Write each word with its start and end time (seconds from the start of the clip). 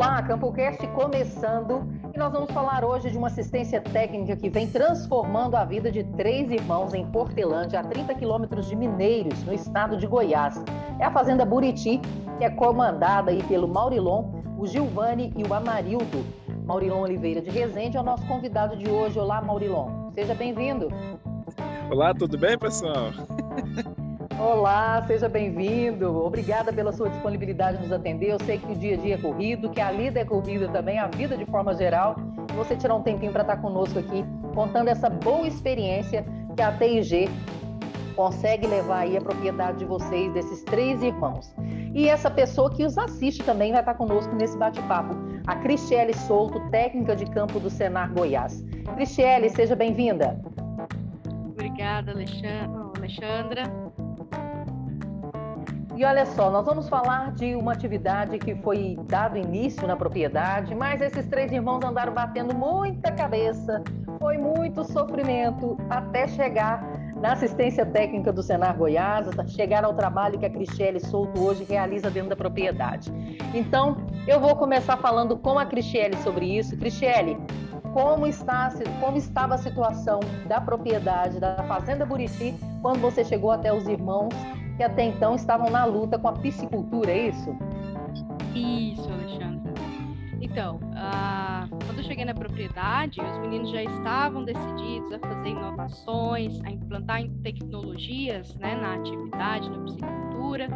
Olá, 0.00 0.22
CampoCast 0.22 0.86
começando 0.94 1.86
e 2.14 2.18
nós 2.18 2.32
vamos 2.32 2.50
falar 2.52 2.86
hoje 2.86 3.10
de 3.10 3.18
uma 3.18 3.26
assistência 3.26 3.82
técnica 3.82 4.34
que 4.34 4.48
vem 4.48 4.66
transformando 4.66 5.56
a 5.56 5.64
vida 5.66 5.92
de 5.92 6.02
três 6.02 6.50
irmãos 6.50 6.94
em 6.94 7.04
Portelândia, 7.04 7.80
a 7.80 7.84
30 7.84 8.14
quilômetros 8.14 8.66
de 8.66 8.74
Mineiros, 8.74 9.44
no 9.44 9.52
estado 9.52 9.98
de 9.98 10.06
Goiás. 10.06 10.64
É 10.98 11.04
a 11.04 11.10
Fazenda 11.10 11.44
Buriti, 11.44 12.00
que 12.38 12.44
é 12.46 12.48
comandada 12.48 13.30
aí 13.30 13.42
pelo 13.42 13.68
Maurilon, 13.68 14.24
o 14.56 14.66
Gilvani 14.66 15.34
e 15.36 15.44
o 15.44 15.52
Amarildo. 15.52 16.24
Maurilon 16.64 17.02
Oliveira 17.02 17.42
de 17.42 17.50
Resende 17.50 17.98
é 17.98 18.00
o 18.00 18.02
nosso 18.02 18.26
convidado 18.26 18.78
de 18.78 18.88
hoje. 18.88 19.18
Olá, 19.18 19.42
Maurilon. 19.42 20.10
Seja 20.14 20.34
bem-vindo. 20.34 20.88
Olá, 21.90 22.14
tudo 22.14 22.38
bem, 22.38 22.56
pessoal? 22.56 23.10
Olá, 24.40 25.04
seja 25.06 25.28
bem-vindo. 25.28 26.24
Obrigada 26.24 26.72
pela 26.72 26.92
sua 26.92 27.10
disponibilidade 27.10 27.76
de 27.76 27.82
nos 27.82 27.92
atender. 27.92 28.30
Eu 28.30 28.38
sei 28.46 28.56
que 28.56 28.72
o 28.72 28.74
dia 28.74 28.94
a 28.94 28.96
dia 28.96 29.14
é 29.16 29.18
corrido, 29.18 29.68
que 29.68 29.82
a 29.82 29.90
lida 29.90 30.20
é 30.20 30.24
corrida 30.24 30.66
também, 30.66 30.98
a 30.98 31.08
vida 31.08 31.36
de 31.36 31.44
forma 31.44 31.74
geral. 31.74 32.16
Você 32.56 32.74
tirar 32.74 32.94
um 32.94 33.02
tempinho 33.02 33.32
para 33.32 33.42
estar 33.42 33.58
conosco 33.58 33.98
aqui, 33.98 34.24
contando 34.54 34.88
essa 34.88 35.10
boa 35.10 35.46
experiência 35.46 36.24
que 36.56 36.62
a 36.62 36.72
TIG 36.72 37.28
consegue 38.16 38.66
levar 38.66 39.00
aí 39.00 39.14
a 39.14 39.20
propriedade 39.20 39.80
de 39.80 39.84
vocês, 39.84 40.32
desses 40.32 40.64
três 40.64 41.02
irmãos. 41.02 41.54
E 41.94 42.08
essa 42.08 42.30
pessoa 42.30 42.70
que 42.70 42.82
os 42.82 42.96
assiste 42.96 43.44
também 43.44 43.72
vai 43.72 43.80
estar 43.80 43.92
conosco 43.92 44.34
nesse 44.34 44.56
bate-papo, 44.56 45.14
a 45.46 45.56
Cristiele 45.56 46.14
Souto, 46.14 46.58
técnica 46.70 47.14
de 47.14 47.26
campo 47.26 47.60
do 47.60 47.68
Senar 47.68 48.10
Goiás. 48.14 48.64
Cristiele, 48.94 49.50
seja 49.50 49.76
bem-vinda. 49.76 50.40
Obrigada, 51.52 52.12
Alexandra. 52.12 53.64
E 56.00 56.04
olha 56.06 56.24
só, 56.24 56.50
nós 56.50 56.64
vamos 56.64 56.88
falar 56.88 57.30
de 57.32 57.54
uma 57.54 57.72
atividade 57.72 58.38
que 58.38 58.54
foi 58.54 58.98
dado 59.06 59.36
início 59.36 59.86
na 59.86 59.94
propriedade, 59.94 60.74
mas 60.74 61.02
esses 61.02 61.26
três 61.26 61.52
irmãos 61.52 61.84
andaram 61.84 62.14
batendo 62.14 62.54
muita 62.54 63.12
cabeça, 63.12 63.84
foi 64.18 64.38
muito 64.38 64.82
sofrimento 64.82 65.76
até 65.90 66.26
chegar 66.26 66.82
na 67.16 67.34
assistência 67.34 67.84
técnica 67.84 68.32
do 68.32 68.42
Senar 68.42 68.78
Goiás, 68.78 69.26
chegar 69.48 69.84
ao 69.84 69.92
trabalho 69.92 70.38
que 70.38 70.46
a 70.46 70.48
Cristiele 70.48 71.00
Souto 71.00 71.38
hoje 71.38 71.64
realiza 71.64 72.10
dentro 72.10 72.30
da 72.30 72.36
propriedade. 72.36 73.12
Então, 73.52 73.98
eu 74.26 74.40
vou 74.40 74.56
começar 74.56 74.96
falando 74.96 75.36
com 75.36 75.58
a 75.58 75.66
Cristiele 75.66 76.16
sobre 76.22 76.46
isso. 76.46 76.78
Cristiele, 76.78 77.36
como, 77.92 78.26
está, 78.26 78.72
como 79.00 79.18
estava 79.18 79.56
a 79.56 79.58
situação 79.58 80.20
da 80.48 80.62
propriedade 80.62 81.38
da 81.38 81.56
Fazenda 81.64 82.06
Buriti 82.06 82.54
quando 82.80 83.02
você 83.02 83.22
chegou 83.22 83.50
até 83.50 83.70
os 83.70 83.86
irmãos 83.86 84.32
que 84.80 84.84
até 84.84 85.04
então 85.04 85.34
estavam 85.34 85.68
na 85.68 85.84
luta 85.84 86.18
com 86.18 86.28
a 86.28 86.32
piscicultura, 86.32 87.10
é 87.10 87.28
isso? 87.28 87.54
Isso, 88.54 89.12
Alexandre. 89.12 89.74
Então, 90.40 90.80
ah, 90.96 91.68
quando 91.84 91.98
eu 91.98 92.04
cheguei 92.04 92.24
na 92.24 92.32
propriedade, 92.32 93.20
os 93.20 93.38
meninos 93.40 93.70
já 93.70 93.82
estavam 93.82 94.42
decididos 94.42 95.12
a 95.12 95.18
fazer 95.18 95.50
inovações, 95.50 96.64
a 96.64 96.70
implantar 96.70 97.22
tecnologias 97.42 98.54
né, 98.54 98.74
na 98.74 98.94
atividade, 98.94 99.68
na 99.68 99.84
piscicultura. 99.84 100.68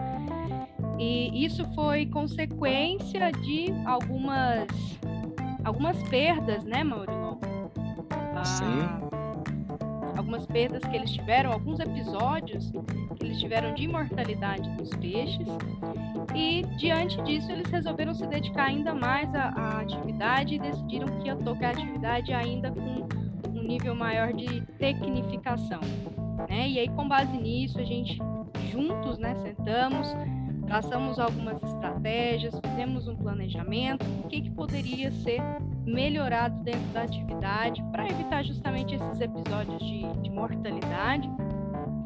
E 0.98 1.42
isso 1.42 1.64
foi 1.74 2.04
consequência 2.04 3.32
de 3.32 3.72
algumas, 3.86 4.68
algumas 5.64 5.96
perdas, 6.10 6.62
né, 6.62 6.84
Maurilon? 6.84 7.38
Ah, 8.36 8.44
Sim 8.44 9.03
algumas 10.16 10.46
perdas 10.46 10.82
que 10.84 10.96
eles 10.96 11.10
tiveram, 11.10 11.52
alguns 11.52 11.80
episódios 11.80 12.70
que 13.16 13.24
eles 13.24 13.38
tiveram 13.38 13.74
de 13.74 13.84
imortalidade 13.84 14.68
dos 14.76 14.90
peixes. 14.90 15.48
E 16.34 16.62
diante 16.78 17.20
disso, 17.22 17.50
eles 17.50 17.70
resolveram 17.70 18.14
se 18.14 18.26
dedicar 18.26 18.66
ainda 18.66 18.94
mais 18.94 19.32
à, 19.34 19.48
à 19.48 19.80
atividade 19.80 20.54
e 20.54 20.58
decidiram 20.58 21.06
que 21.18 21.26
ia 21.26 21.36
tocar 21.36 21.68
a 21.68 21.70
atividade 21.70 22.32
ainda 22.32 22.70
com 22.70 23.06
um 23.48 23.62
nível 23.62 23.94
maior 23.94 24.32
de 24.32 24.60
tecnificação. 24.78 25.80
Né? 26.48 26.68
E 26.68 26.78
aí, 26.80 26.88
com 26.88 27.06
base 27.06 27.36
nisso, 27.36 27.78
a 27.78 27.84
gente 27.84 28.18
juntos 28.70 29.18
né, 29.18 29.34
sentamos, 29.36 30.08
traçamos 30.66 31.18
algumas 31.18 31.62
estratégias, 31.62 32.58
fizemos 32.64 33.06
um 33.06 33.16
planejamento, 33.16 34.04
o 34.24 34.28
que, 34.28 34.40
que 34.40 34.50
poderia 34.50 35.12
ser 35.12 35.40
melhorado 35.84 36.56
dentro 36.62 36.86
da 36.92 37.02
atividade 37.02 37.82
para 37.92 38.08
evitar 38.08 38.42
justamente 38.42 38.94
esses 38.94 39.20
episódios 39.20 39.78
de, 39.78 40.06
de 40.22 40.30
mortalidade 40.30 41.28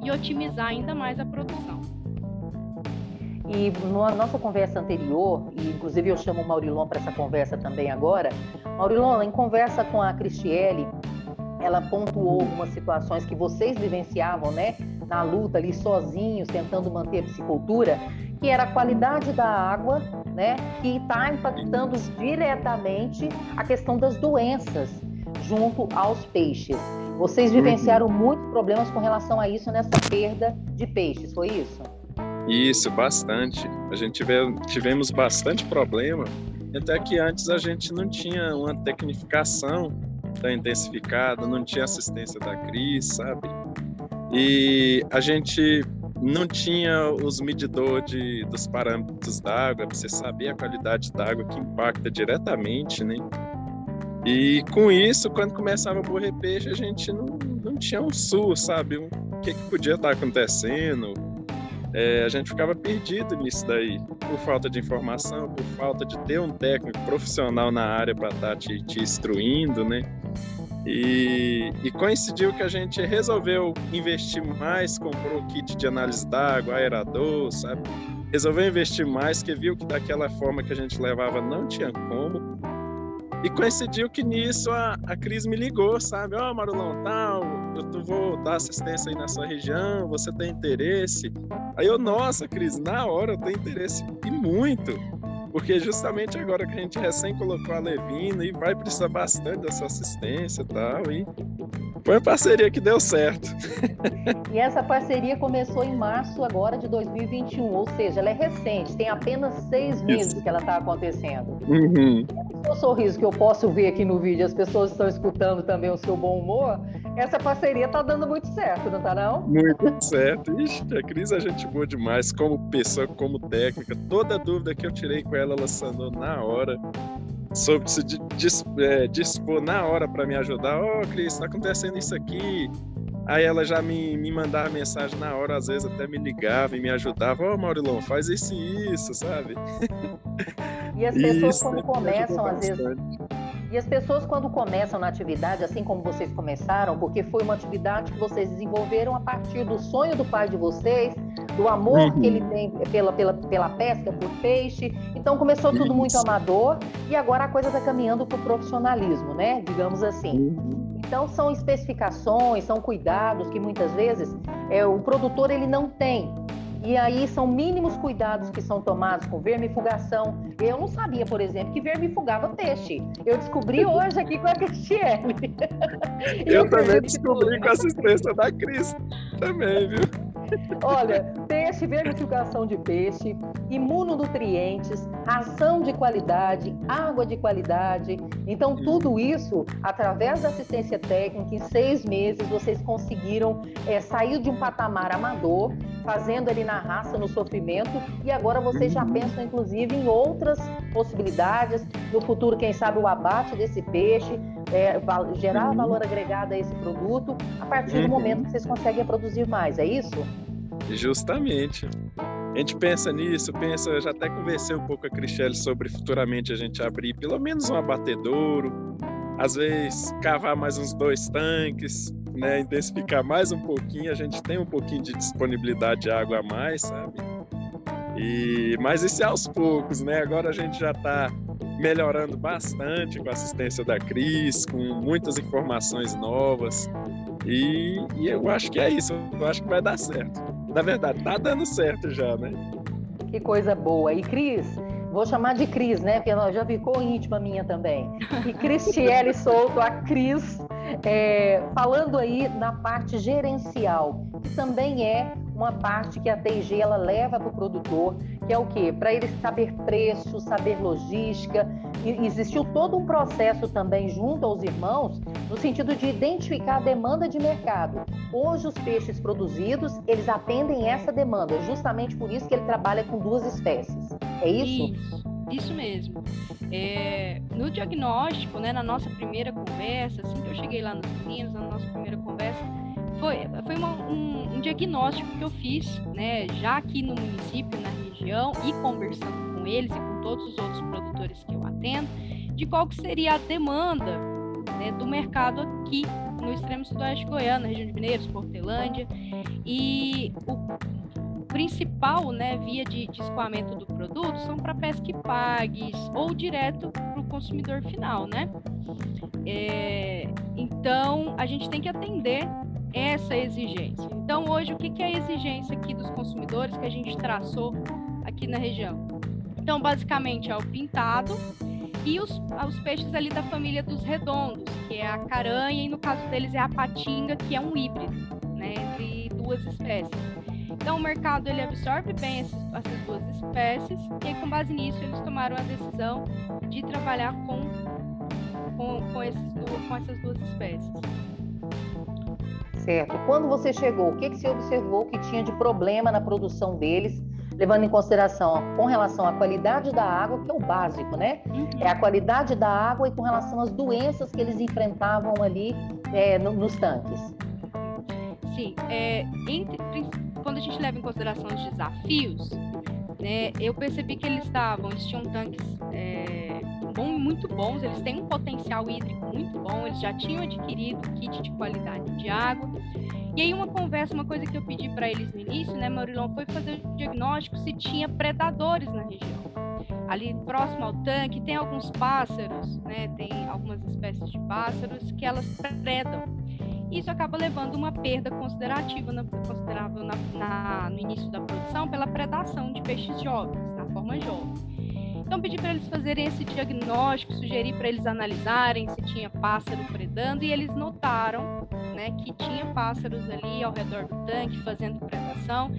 e 0.02 0.10
otimizar 0.10 0.68
ainda 0.68 0.94
mais 0.94 1.18
a 1.20 1.24
produção. 1.24 1.80
E 3.48 3.72
na 3.90 4.10
nossa 4.10 4.38
conversa 4.38 4.80
anterior, 4.80 5.50
e 5.56 5.70
inclusive 5.70 6.10
eu 6.10 6.16
chamo 6.18 6.42
o 6.42 6.46
Maurilon 6.46 6.86
para 6.86 6.98
essa 6.98 7.12
conversa 7.12 7.56
também 7.56 7.90
agora, 7.90 8.28
Maurilon, 8.76 9.22
em 9.22 9.30
conversa 9.30 9.82
com 9.84 10.02
a 10.02 10.12
Cristiele, 10.12 10.86
ela 11.60 11.80
pontuou 11.80 12.42
algumas 12.42 12.68
situações 12.70 13.24
que 13.24 13.34
vocês 13.34 13.78
vivenciavam, 13.78 14.52
né, 14.52 14.76
na 15.06 15.22
luta 15.22 15.58
ali 15.58 15.72
sozinhos, 15.72 16.46
tentando 16.48 16.90
manter 16.90 17.20
a 17.20 17.22
piscicultura, 17.22 17.98
que 18.40 18.48
era 18.48 18.64
a 18.64 18.66
qualidade 18.72 19.32
da 19.32 19.46
água, 19.46 20.02
né, 20.38 20.54
que 20.80 20.98
está 20.98 21.34
impactando 21.34 21.98
diretamente 22.16 23.28
a 23.56 23.64
questão 23.64 23.98
das 23.98 24.16
doenças 24.18 24.88
junto 25.42 25.88
aos 25.96 26.24
peixes. 26.26 26.76
Vocês 27.18 27.50
vivenciaram 27.50 28.06
uhum. 28.06 28.12
muitos 28.12 28.46
problemas 28.50 28.88
com 28.92 29.00
relação 29.00 29.40
a 29.40 29.48
isso 29.48 29.72
nessa 29.72 29.90
perda 30.08 30.56
de 30.76 30.86
peixes, 30.86 31.34
foi 31.34 31.48
isso? 31.48 31.82
Isso, 32.46 32.88
bastante. 32.88 33.68
A 33.90 33.96
gente 33.96 34.12
tive, 34.12 34.54
tivemos 34.68 35.10
bastante 35.10 35.64
problema, 35.64 36.24
até 36.72 37.00
que 37.00 37.18
antes 37.18 37.48
a 37.48 37.58
gente 37.58 37.92
não 37.92 38.08
tinha 38.08 38.54
uma 38.54 38.76
tecnificação 38.84 39.92
tão 40.40 40.52
intensificada, 40.52 41.48
não 41.48 41.64
tinha 41.64 41.82
assistência 41.82 42.38
da 42.38 42.56
Cris, 42.56 43.06
sabe? 43.16 43.48
E 44.32 45.02
a 45.10 45.18
gente 45.18 45.82
não 46.20 46.46
tinha 46.46 47.10
os 47.10 47.40
medidores 47.40 48.46
dos 48.50 48.66
parâmetros 48.66 49.40
da 49.40 49.68
água, 49.68 49.86
para 49.86 49.96
você 49.96 50.08
saber 50.08 50.48
a 50.48 50.54
qualidade 50.54 51.12
da 51.12 51.30
água 51.30 51.44
que 51.44 51.58
impacta 51.58 52.10
diretamente, 52.10 53.04
né? 53.04 53.16
E 54.26 54.62
com 54.72 54.90
isso, 54.90 55.30
quando 55.30 55.54
começava 55.54 56.00
a 56.00 56.02
morrer 56.02 56.32
peixe, 56.34 56.68
a 56.68 56.74
gente 56.74 57.12
não, 57.12 57.38
não 57.62 57.76
tinha 57.76 58.02
um 58.02 58.12
sul, 58.12 58.54
sabe? 58.56 58.98
o 59.38 59.40
que, 59.40 59.54
que 59.54 59.62
podia 59.70 59.94
estar 59.94 60.10
acontecendo. 60.10 61.14
É, 61.94 62.24
a 62.24 62.28
gente 62.28 62.50
ficava 62.50 62.74
perdido 62.74 63.34
nisso 63.36 63.66
daí, 63.66 63.98
por 64.20 64.38
falta 64.40 64.68
de 64.68 64.78
informação, 64.78 65.48
por 65.48 65.64
falta 65.76 66.04
de 66.04 66.18
ter 66.20 66.38
um 66.38 66.50
técnico 66.50 66.98
profissional 67.06 67.72
na 67.72 67.84
área 67.84 68.14
para 68.14 68.28
estar 68.28 68.48
tá 68.48 68.56
te, 68.56 68.82
te 68.82 69.00
instruindo, 69.00 69.84
né? 69.84 70.02
E, 70.90 71.70
e, 71.84 71.90
coincidiu 71.90 72.50
que 72.54 72.62
a 72.62 72.68
gente 72.68 73.04
resolveu 73.04 73.74
investir 73.92 74.42
mais, 74.42 74.98
comprou 74.98 75.44
kit 75.48 75.76
de 75.76 75.86
análise 75.86 76.26
d'água, 76.26 76.76
aerador, 76.76 77.52
sabe? 77.52 77.82
Resolveu 78.32 78.68
investir 78.68 79.06
mais, 79.06 79.42
que 79.42 79.54
viu 79.54 79.76
que 79.76 79.84
daquela 79.84 80.30
forma 80.30 80.62
que 80.62 80.72
a 80.72 80.76
gente 80.76 80.98
levava 80.98 81.42
não 81.42 81.68
tinha 81.68 81.92
como. 81.92 82.58
E 83.44 83.50
coincidiu 83.50 84.08
que 84.08 84.24
nisso 84.24 84.70
a, 84.70 84.96
a 85.06 85.14
Cris 85.14 85.46
me 85.46 85.56
ligou, 85.56 86.00
sabe? 86.00 86.34
Ó, 86.36 86.50
oh, 86.50 86.54
Marulão, 86.54 87.02
tal, 87.04 87.42
eu 87.76 88.02
vou 88.02 88.42
dar 88.42 88.56
assistência 88.56 89.10
aí 89.10 89.14
na 89.14 89.28
sua 89.28 89.46
região, 89.46 90.08
você 90.08 90.32
tem 90.32 90.52
interesse? 90.52 91.30
Aí 91.76 91.86
eu, 91.86 91.98
nossa, 91.98 92.48
Cris, 92.48 92.78
na 92.78 93.04
hora 93.04 93.34
eu 93.34 93.38
tenho 93.38 93.58
interesse 93.58 94.02
e 94.24 94.30
muito. 94.30 94.92
Porque 95.58 95.80
justamente 95.80 96.38
agora 96.38 96.64
que 96.64 96.72
a 96.72 96.80
gente 96.80 97.00
recém 97.00 97.36
colocou 97.36 97.74
a 97.74 97.80
Levina 97.80 98.44
e 98.44 98.52
vai 98.52 98.76
precisar 98.76 99.08
bastante 99.08 99.58
dessa 99.58 99.86
assistência 99.86 100.62
e 100.62 100.64
tal. 100.66 101.10
E 101.10 101.26
foi 102.04 102.14
uma 102.14 102.20
parceria 102.20 102.70
que 102.70 102.80
deu 102.80 103.00
certo. 103.00 103.48
E 104.52 104.58
essa 104.58 104.82
parceria 104.82 105.36
começou 105.36 105.84
em 105.84 105.94
março 105.94 106.42
agora 106.42 106.78
de 106.78 106.88
2021, 106.88 107.62
ou 107.62 107.86
seja, 107.96 108.20
ela 108.20 108.30
é 108.30 108.32
recente, 108.32 108.96
tem 108.96 109.08
apenas 109.08 109.52
seis 109.68 110.00
meses 110.02 110.32
Isso. 110.32 110.42
que 110.42 110.48
ela 110.48 110.58
está 110.58 110.76
acontecendo. 110.76 111.58
Uhum. 111.68 112.26
O 112.68 112.74
sorriso 112.74 113.18
que 113.18 113.24
eu 113.24 113.30
posso 113.30 113.70
ver 113.70 113.88
aqui 113.88 114.04
no 114.04 114.18
vídeo, 114.18 114.44
as 114.44 114.52
pessoas 114.52 114.90
estão 114.90 115.08
escutando 115.08 115.62
também 115.62 115.90
o 115.90 115.96
seu 115.96 116.16
bom 116.16 116.38
humor, 116.38 116.78
essa 117.16 117.38
parceria 117.38 117.86
está 117.86 118.02
dando 118.02 118.26
muito 118.26 118.46
certo, 118.48 118.90
não 118.90 118.98
está 118.98 119.14
não? 119.14 119.40
Muito 119.42 120.04
certo. 120.04 120.60
Ixi, 120.60 120.84
a 120.96 121.02
Cris 121.02 121.32
é 121.32 121.40
gente 121.40 121.66
boa 121.66 121.86
demais, 121.86 122.30
como 122.30 122.58
pessoa, 122.70 123.06
como 123.06 123.38
técnica. 123.38 123.96
Toda 124.08 124.38
dúvida 124.38 124.74
que 124.74 124.86
eu 124.86 124.92
tirei 124.92 125.22
com 125.22 125.34
ela, 125.34 125.54
ela 125.54 125.66
sanou 125.66 126.10
na 126.10 126.42
hora 126.42 126.78
soube 127.54 127.90
se 127.90 128.02
é, 128.78 129.06
dispor 129.06 129.60
na 129.60 129.84
hora 129.84 130.06
para 130.06 130.26
me 130.26 130.36
ajudar. 130.36 130.80
Ó, 130.80 131.02
oh, 131.02 131.08
Cris, 131.08 131.34
está 131.34 131.46
acontecendo 131.46 131.98
isso 131.98 132.14
aqui. 132.14 132.70
Aí 133.26 133.44
ela 133.44 133.64
já 133.64 133.82
me, 133.82 134.16
me 134.16 134.32
mandava 134.32 134.70
mensagem 134.70 135.18
na 135.18 135.34
hora, 135.34 135.56
às 135.56 135.66
vezes 135.66 135.84
até 135.84 136.06
me 136.06 136.16
ligava 136.16 136.76
e 136.76 136.80
me 136.80 136.88
ajudava. 136.88 137.44
Ó, 137.44 137.54
oh, 137.54 137.58
Maurilão, 137.58 138.00
faz 138.00 138.28
isso 138.28 138.54
e 138.54 138.94
isso, 138.94 139.12
sabe? 139.12 139.54
E 140.96 141.06
as 141.06 141.14
pessoas 141.14 141.54
isso, 141.54 141.64
quando 141.64 141.82
começam, 141.82 142.46
às 142.46 142.60
vezes. 142.60 142.96
E 143.70 143.76
as 143.76 143.86
pessoas 143.86 144.24
quando 144.24 144.48
começam 144.48 144.98
na 144.98 145.08
atividade, 145.08 145.62
assim 145.62 145.84
como 145.84 146.02
vocês 146.02 146.32
começaram, 146.32 146.98
porque 146.98 147.22
foi 147.22 147.42
uma 147.42 147.52
atividade 147.52 148.10
que 148.12 148.18
vocês 148.18 148.48
desenvolveram 148.48 149.14
a 149.14 149.20
partir 149.20 149.64
do 149.64 149.78
sonho 149.78 150.16
do 150.16 150.24
pai 150.24 150.48
de 150.48 150.56
vocês, 150.56 151.14
do 151.54 151.68
amor 151.68 152.00
uhum. 152.00 152.20
que 152.20 152.26
ele 152.26 152.40
tem 152.46 152.70
pela, 152.90 153.12
pela, 153.12 153.34
pela 153.34 153.68
pesca, 153.70 154.10
por 154.10 154.30
peixe. 154.40 154.96
Então 155.14 155.36
começou 155.36 155.70
tudo 155.70 155.94
muito 155.94 156.16
amador 156.16 156.78
e 157.10 157.14
agora 157.14 157.44
a 157.44 157.48
coisa 157.48 157.68
está 157.68 157.80
caminhando 157.80 158.26
para 158.26 158.38
o 158.38 158.42
profissionalismo, 158.42 159.34
né? 159.34 159.60
Digamos 159.60 160.02
assim. 160.02 160.38
Uhum. 160.38 160.98
Então 160.98 161.28
são 161.28 161.50
especificações, 161.50 162.64
são 162.64 162.80
cuidados 162.80 163.50
que 163.50 163.60
muitas 163.60 163.92
vezes 163.92 164.34
é, 164.70 164.86
o 164.86 164.98
produtor 165.00 165.50
ele 165.50 165.66
não 165.66 165.90
tem. 165.90 166.32
E 166.84 166.96
aí 166.96 167.26
são 167.28 167.46
mínimos 167.46 167.96
cuidados 167.96 168.50
que 168.50 168.62
são 168.62 168.80
tomados 168.80 169.26
com 169.26 169.40
vermifugação. 169.40 170.36
Eu 170.60 170.78
não 170.78 170.86
sabia, 170.86 171.24
por 171.26 171.40
exemplo, 171.40 171.72
que 171.72 171.80
vermifugava 171.80 172.48
peixe. 172.50 173.02
Eu 173.26 173.36
descobri 173.36 173.84
hoje 173.84 174.18
aqui 174.20 174.38
com 174.38 174.46
a 174.46 174.54
Cristiane. 174.54 175.34
Eu 176.46 176.68
também 176.68 177.00
descobri 177.00 177.60
com 177.60 177.68
a 177.68 177.72
assistência 177.72 178.34
da 178.34 178.50
Cris 178.50 178.94
também, 179.38 179.88
viu? 179.88 180.28
Olha, 180.82 181.24
peixe, 181.46 181.86
vermificação 181.86 182.66
de 182.66 182.76
peixe, 182.78 183.36
imunonutrientes, 183.68 185.06
ração 185.26 185.82
de 185.82 185.92
qualidade, 185.92 186.74
água 186.88 187.26
de 187.26 187.36
qualidade. 187.36 188.16
Então, 188.46 188.74
tudo 188.74 189.18
isso, 189.18 189.66
através 189.82 190.42
da 190.42 190.48
assistência 190.48 190.98
técnica, 190.98 191.54
em 191.54 191.58
seis 191.58 192.04
meses, 192.04 192.46
vocês 192.48 192.80
conseguiram 192.82 193.62
é, 193.86 194.00
sair 194.00 194.38
de 194.40 194.48
um 194.48 194.56
patamar 194.56 195.14
amador, 195.14 195.72
fazendo 196.08 196.48
ali 196.48 196.64
na 196.64 196.78
raça, 196.78 197.18
no 197.18 197.28
sofrimento, 197.28 197.90
e 198.24 198.30
agora 198.30 198.62
vocês 198.62 198.94
já 198.94 199.04
pensam, 199.04 199.44
inclusive, 199.44 199.94
em 199.94 200.08
outras 200.08 200.58
possibilidades. 200.90 201.86
No 202.10 202.22
futuro, 202.22 202.56
quem 202.56 202.72
sabe, 202.72 202.98
o 202.98 203.06
abate 203.06 203.54
desse 203.54 203.82
peixe, 203.82 204.40
é, 204.72 204.98
gerar 205.34 205.74
valor 205.74 206.02
agregado 206.02 206.54
a 206.54 206.58
esse 206.58 206.74
produto, 206.76 207.36
a 207.60 207.66
partir 207.66 208.00
do 208.00 208.08
momento 208.08 208.44
que 208.44 208.52
vocês 208.52 208.64
conseguem 208.64 209.04
produzir 209.04 209.46
mais, 209.46 209.78
é 209.78 209.84
isso? 209.84 210.26
Justamente. 210.88 211.86
A 212.16 212.58
gente 212.58 212.74
pensa 212.76 213.12
nisso, 213.12 213.52
pensa, 213.52 213.90
eu 213.90 214.00
já 214.00 214.10
até 214.10 214.30
conversei 214.30 214.74
um 214.74 214.86
pouco 214.86 215.02
com 215.02 215.08
a 215.08 215.10
Cristiane 215.10 215.54
sobre 215.54 215.90
futuramente 215.90 216.54
a 216.54 216.56
gente 216.56 216.82
abrir 216.82 217.14
pelo 217.16 217.38
menos 217.38 217.68
um 217.68 217.76
abatedouro, 217.76 218.96
às 219.38 219.56
vezes 219.56 220.10
cavar 220.22 220.56
mais 220.56 220.78
uns 220.78 220.94
dois 220.94 221.28
tanques, 221.28 222.10
né, 222.38 222.60
intensificar 222.60 223.24
mais 223.24 223.50
um 223.52 223.58
pouquinho, 223.58 224.10
a 224.10 224.14
gente 224.14 224.42
tem 224.42 224.58
um 224.58 224.64
pouquinho 224.64 225.02
de 225.02 225.12
disponibilidade 225.12 226.02
de 226.02 226.10
água 226.10 226.38
a 226.38 226.42
mais, 226.42 226.82
sabe? 226.82 227.14
E 228.16 228.76
mas 228.80 229.02
isso 229.02 229.22
é 229.22 229.26
aos 229.26 229.46
poucos, 229.46 230.00
né? 230.00 230.20
Agora 230.20 230.48
a 230.48 230.52
gente 230.52 230.78
já 230.78 230.90
está 230.90 231.30
melhorando 231.78 232.36
bastante 232.36 233.20
com 233.20 233.28
a 233.28 233.32
assistência 233.32 233.84
da 233.84 233.98
Cris, 233.98 234.64
com 234.66 234.78
muitas 234.78 235.38
informações 235.38 236.14
novas. 236.16 236.90
E, 237.46 237.96
e 238.16 238.28
eu 238.28 238.48
acho 238.48 238.70
que 238.70 238.80
é 238.80 238.90
isso, 238.90 239.14
eu 239.38 239.46
acho 239.46 239.62
que 239.62 239.68
vai 239.68 239.80
dar 239.80 239.96
certo. 239.96 240.40
Na 240.74 240.82
verdade, 240.82 241.22
tá 241.22 241.38
dando 241.38 241.64
certo 241.64 242.10
já, 242.10 242.36
né? 242.36 242.52
Que 243.30 243.40
coisa 243.40 243.74
boa. 243.74 244.12
E 244.12 244.22
Cris, 244.22 244.66
vou 245.12 245.24
chamar 245.24 245.54
de 245.54 245.66
Cris, 245.66 246.00
né? 246.00 246.16
Porque 246.16 246.30
ela 246.30 246.50
já 246.52 246.64
ficou 246.64 247.00
íntima 247.00 247.38
minha 247.38 247.62
também. 247.64 248.10
E 248.46 248.52
Cristiele 248.52 249.32
Souto, 249.32 249.80
a 249.80 249.90
Cris, 249.90 250.58
é, 251.04 251.62
falando 251.74 252.16
aí 252.18 252.48
na 252.48 252.72
parte 252.72 253.18
gerencial, 253.18 254.26
que 254.42 254.54
também 254.54 255.04
é 255.06 255.34
uma 255.54 255.72
parte 255.72 256.20
que 256.20 256.30
a 256.30 256.36
TG 256.36 256.80
ela 256.80 256.96
leva 256.96 257.38
para 257.38 257.48
o 257.48 257.52
produtor, 257.52 258.16
que 258.46 258.52
é 258.52 258.58
o 258.58 258.66
quê? 258.66 258.92
Para 258.92 259.12
ele 259.12 259.28
saber 259.42 259.72
preço, 259.84 260.40
saber 260.40 260.80
logística. 260.80 261.68
E 262.04 262.10
existiu 262.24 262.64
todo 262.72 262.96
um 262.96 263.04
processo 263.04 263.68
também 263.68 264.08
junto 264.08 264.46
aos 264.46 264.62
irmãos, 264.62 265.20
no 265.50 265.56
sentido 265.56 265.96
de 265.96 266.06
identificar 266.06 266.76
a 266.76 266.80
demanda 266.80 267.28
de 267.28 267.38
mercado. 267.38 268.02
Hoje 268.32 268.68
os 268.68 268.74
peixes 268.74 269.18
produzidos, 269.18 269.98
eles 270.06 270.28
atendem 270.28 270.88
essa 270.88 271.10
demanda, 271.10 271.60
justamente 271.62 272.16
por 272.16 272.30
isso 272.30 272.46
que 272.46 272.54
ele 272.54 272.64
trabalha 272.64 273.02
com 273.02 273.18
duas 273.18 273.44
espécies. 273.44 274.08
É 274.40 274.48
isso? 274.48 274.94
Isso. 274.94 275.37
Isso 275.50 275.72
mesmo. 275.72 276.22
É, 276.70 277.40
no 277.54 277.70
diagnóstico, 277.70 278.58
né, 278.58 278.72
na 278.72 278.82
nossa 278.82 279.08
primeira 279.10 279.52
conversa, 279.52 280.22
assim 280.22 280.42
que 280.42 280.48
eu 280.48 280.54
cheguei 280.54 280.82
lá 280.82 280.94
nos 280.94 281.10
meninos, 281.22 281.52
na 281.52 281.60
nossa 281.60 281.86
primeira 281.86 282.16
conversa, 282.16 282.60
foi, 283.18 283.36
foi 283.64 283.76
uma, 283.76 283.94
um, 284.08 284.56
um, 284.56 284.60
diagnóstico 284.60 285.28
que 285.36 285.42
eu 285.42 285.50
fiz, 285.50 285.98
né, 286.14 286.46
já 286.60 286.76
aqui 286.76 287.02
no 287.02 287.14
município, 287.14 287.80
na 287.80 287.88
região, 287.88 288.52
e 288.64 288.72
conversando 288.82 289.54
com 289.54 289.66
eles 289.66 289.90
e 289.90 289.98
com 289.98 290.20
todos 290.20 290.46
os 290.46 290.58
outros 290.58 290.80
produtores 290.82 291.44
que 291.44 291.54
eu 291.54 291.66
atendo, 291.66 292.08
de 292.54 292.66
qual 292.66 292.86
que 292.86 292.96
seria 292.96 293.34
a 293.34 293.38
demanda 293.38 294.18
né, 294.78 294.92
do 294.92 295.06
mercado 295.06 295.62
aqui 295.62 296.02
no 296.40 296.52
extremo 296.52 296.84
sudoeste 296.84 297.24
goiano, 297.24 297.62
na 297.62 297.68
região 297.68 297.86
de 297.86 297.92
Mineiros, 297.92 298.26
Portelândia, 298.28 299.06
e 299.66 300.32
o 300.46 301.27
principal 301.48 302.30
né, 302.30 302.56
via 302.58 302.84
de, 302.84 303.06
de 303.08 303.20
escoamento 303.20 303.74
do 303.74 303.86
produto 303.86 304.38
são 304.40 304.56
para 304.56 304.74
pesca 304.74 305.10
e 305.10 305.14
pagues 305.14 305.96
ou 306.14 306.34
direto 306.34 306.90
para 306.90 307.20
o 307.20 307.24
consumidor 307.24 307.82
final, 307.82 308.26
né? 308.26 308.48
É, 309.44 310.28
então, 310.56 311.34
a 311.38 311.46
gente 311.46 311.68
tem 311.68 311.80
que 311.80 311.88
atender 311.88 312.46
essa 312.92 313.36
exigência. 313.36 314.08
Então, 314.12 314.44
hoje, 314.48 314.72
o 314.72 314.76
que 314.76 315.02
é 315.02 315.06
a 315.06 315.10
exigência 315.10 315.76
aqui 315.76 315.94
dos 315.94 316.08
consumidores 316.10 316.76
que 316.76 316.86
a 316.86 316.90
gente 316.90 317.16
traçou 317.16 317.74
aqui 318.24 318.46
na 318.46 318.58
região? 318.58 319.08
Então, 319.56 319.80
basicamente, 319.80 320.50
é 320.50 320.56
o 320.56 320.62
pintado 320.62 321.34
e 322.04 322.20
os, 322.20 322.30
os 322.66 322.80
peixes 322.80 323.12
ali 323.14 323.28
da 323.28 323.42
família 323.44 323.82
dos 323.82 324.02
redondos, 324.02 324.64
que 324.86 324.94
é 324.94 325.06
a 325.06 325.18
caranha, 325.18 325.84
e 325.84 325.88
no 325.88 325.98
caso 325.98 326.26
deles 326.28 326.54
é 326.54 326.58
a 326.58 326.68
patinga, 326.68 327.36
que 327.36 327.54
é 327.54 327.60
um 327.60 327.76
híbrido, 327.76 328.12
né, 328.54 328.74
entre 328.74 329.28
duas 329.34 329.60
espécies. 329.66 330.37
Então, 330.88 330.96
o 330.96 331.02
mercado 331.02 331.46
ele 331.48 331.60
absorve 331.60 332.14
bem 332.14 332.40
esses, 332.40 332.56
essas 332.72 333.00
duas 333.04 333.22
espécies, 333.36 334.00
e 334.26 334.34
com 334.40 334.48
base 334.48 334.72
nisso, 334.72 334.98
eles 335.02 335.20
tomaram 335.20 335.54
a 335.54 335.60
decisão 335.60 336.24
de 336.70 336.80
trabalhar 336.80 337.34
com, 337.44 337.60
com, 338.74 339.12
com, 339.12 339.22
esses, 339.22 339.52
com 339.52 339.96
essas 339.96 340.18
duas 340.22 340.38
espécies 340.40 340.90
certo. 342.86 343.18
Quando 343.26 343.48
você 343.48 343.70
chegou, 343.70 344.12
o 344.12 344.16
que, 344.16 344.30
que 344.30 344.38
você 344.38 344.48
observou 344.48 345.04
que 345.04 345.18
tinha 345.28 345.42
de 345.42 345.52
problema 345.52 346.10
na 346.10 346.22
produção 346.22 346.76
deles, 346.76 347.22
levando 347.54 347.84
em 347.84 347.88
consideração 347.90 348.62
com 348.74 348.86
relação 348.86 349.26
à 349.26 349.34
qualidade 349.34 349.92
da 349.92 350.04
água, 350.04 350.42
que 350.42 350.50
é 350.50 350.54
o 350.54 350.58
básico, 350.58 351.18
né? 351.18 351.42
Uhum. 351.50 351.68
É 351.80 351.88
a 351.90 351.96
qualidade 351.96 352.54
da 352.54 352.66
água 352.66 353.08
e 353.08 353.10
com 353.10 353.20
relação 353.20 353.60
às 353.60 353.70
doenças 353.70 354.32
que 354.32 354.40
eles 354.40 354.58
enfrentavam 354.58 355.34
ali 355.42 355.76
é, 356.14 356.38
no, 356.38 356.50
nos 356.54 356.74
tanques. 356.76 357.20
Sim, 358.56 358.74
é, 358.88 359.20
entre, 359.46 359.78
quando 360.48 360.56
a 360.56 360.60
gente 360.62 360.80
leva 360.80 360.98
em 360.98 361.02
consideração 361.02 361.44
os 361.44 361.70
desafios, 361.70 362.50
né, 363.20 363.52
eu 363.60 363.74
percebi 363.74 364.16
que 364.16 364.24
eles 364.24 364.46
estavam, 364.46 364.90
eles 364.90 365.04
tinham 365.06 365.22
tanques 365.24 365.60
é, 365.92 366.62
bom, 366.94 367.18
muito 367.18 367.46
bons, 367.46 367.82
eles 367.82 368.00
têm 368.00 368.22
um 368.22 368.26
potencial 368.26 368.88
hídrico 368.88 369.26
muito 369.26 369.58
bom, 369.58 369.86
eles 369.86 370.00
já 370.00 370.10
tinham 370.14 370.42
adquirido 370.42 371.02
kit 371.20 371.42
de 371.42 371.50
qualidade 371.50 372.10
de 372.16 372.30
água. 372.30 372.66
E 373.36 373.42
aí 373.42 373.52
uma 373.52 373.66
conversa, 373.66 374.14
uma 374.14 374.24
coisa 374.24 374.46
que 374.46 374.56
eu 374.56 374.62
pedi 374.62 374.88
para 374.88 375.10
eles 375.10 375.30
no 375.34 375.38
início, 375.38 375.74
né, 375.74 375.90
Maurilão, 375.90 376.32
foi 376.34 376.46
fazer 376.46 376.80
o 376.82 376.96
diagnóstico 376.96 377.58
se 377.58 377.74
tinha 377.74 378.08
predadores 378.08 378.90
na 378.90 379.02
região. 379.02 379.28
Ali 380.08 380.34
próximo 380.46 380.82
ao 380.82 380.94
tanque 380.94 381.42
tem 381.42 381.56
alguns 381.56 381.90
pássaros, 381.90 382.78
né, 382.84 383.06
tem 383.18 383.46
algumas 383.50 383.84
espécies 383.84 384.30
de 384.30 384.38
pássaros 384.48 385.12
que 385.12 385.26
elas 385.26 385.44
predam. 385.82 386.37
Isso 386.90 387.10
acaba 387.10 387.36
levando 387.36 387.74
uma 387.74 387.92
perda 387.92 388.30
considerativa, 388.30 389.12
na, 389.12 389.24
considerável 389.24 390.04
na, 390.04 390.14
na, 390.34 390.90
no 390.90 390.98
início 390.98 391.30
da 391.30 391.40
produção 391.40 391.88
pela 391.88 392.06
predação 392.06 392.72
de 392.72 392.80
peixes 392.82 393.20
jovens, 393.22 393.60
na 393.76 393.86
forma 393.86 394.18
jovem. 394.20 394.78
Então 395.28 395.42
pedi 395.42 395.58
para 395.58 395.70
eles 395.70 395.86
fazerem 395.88 396.24
esse 396.24 396.42
diagnóstico, 396.42 397.34
sugeri 397.34 397.74
para 397.74 397.88
eles 397.88 398.06
analisarem 398.06 398.88
se 398.88 399.02
tinha 399.02 399.28
pássaro 399.28 399.84
predando 399.92 400.42
e 400.42 400.50
eles 400.50 400.74
notaram, 400.74 401.68
né, 401.94 402.10
que 402.24 402.32
tinha 402.32 402.64
pássaros 402.72 403.28
ali 403.28 403.62
ao 403.62 403.70
redor 403.70 404.08
do 404.08 404.24
tanque 404.24 404.58
fazendo 404.62 404.98
predação. 405.00 405.70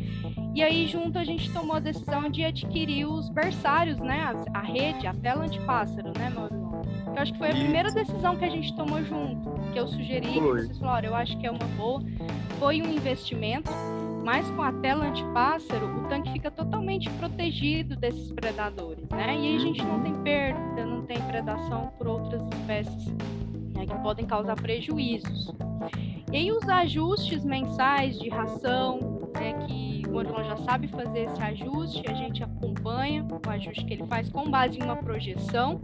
E 0.54 0.62
aí 0.62 0.86
junto 0.86 1.18
a 1.18 1.24
gente 1.24 1.52
tomou 1.52 1.78
a 1.78 1.80
decisão 1.80 2.30
de 2.30 2.46
adquirir 2.46 3.06
os 3.08 3.28
berçários, 3.30 3.98
né, 3.98 4.22
a, 4.54 4.60
a 4.60 4.62
rede, 4.62 5.08
a 5.08 5.16
tela 5.16 5.44
antipássaro, 5.44 6.14
né, 6.16 6.30
Mauro? 6.30 6.69
Eu 7.16 7.22
acho 7.22 7.34
que 7.34 7.38
foi 7.38 7.50
a 7.50 7.56
primeira 7.56 7.92
decisão 7.92 8.36
que 8.36 8.46
a 8.46 8.50
gente 8.50 8.76
tomou 8.76 9.04
junto, 9.04 9.52
que 9.74 9.80
eu 9.80 9.88
sugeri, 9.88 10.34
que 10.34 10.40
vocês 10.40 10.78
falaram, 10.78 11.10
eu 11.10 11.16
acho 11.16 11.38
que 11.38 11.46
é 11.46 11.52
uma 11.52 11.66
boa. 11.78 12.02
Foi 12.60 12.82
um 12.82 12.92
investimento 12.92 13.72
mas 14.24 14.50
com 14.52 14.62
a 14.62 14.72
tela 14.72 15.06
antipássaro, 15.06 15.88
o 15.88 16.08
tanque 16.08 16.32
fica 16.32 16.52
totalmente 16.52 17.10
protegido 17.12 17.96
desses 17.96 18.32
predadores, 18.32 19.10
né? 19.10 19.26
E 19.26 19.30
aí 19.30 19.56
a 19.56 19.60
gente 19.60 19.84
não 19.84 20.02
tem 20.02 20.14
perda, 20.22 20.86
não 20.86 21.02
tem 21.04 21.20
predação 21.22 21.92
por 21.98 22.08
outras 22.08 22.42
espécies 22.54 23.08
né, 23.74 23.86
que 23.86 23.98
podem 24.04 24.26
causar 24.26 24.56
prejuízos. 24.56 25.52
E 26.32 26.38
aí 26.38 26.52
os 26.52 26.68
ajustes 26.68 27.44
mensais 27.44 28.20
de 28.20 28.30
ração, 28.30 29.00
né, 29.34 29.54
que 29.66 30.04
o 30.08 30.16
Orlon 30.16 30.44
já 30.44 30.58
sabe 30.58 30.88
fazer 30.90 31.22
esse 31.22 31.42
ajuste, 31.42 32.04
a 32.08 32.14
gente 32.14 32.44
acompanha 32.44 33.26
o 33.26 33.50
ajuste 33.50 33.86
que 33.86 33.94
ele 33.94 34.06
faz 34.06 34.30
com 34.30 34.50
base 34.50 34.78
em 34.78 34.84
uma 34.84 34.98
projeção, 34.98 35.80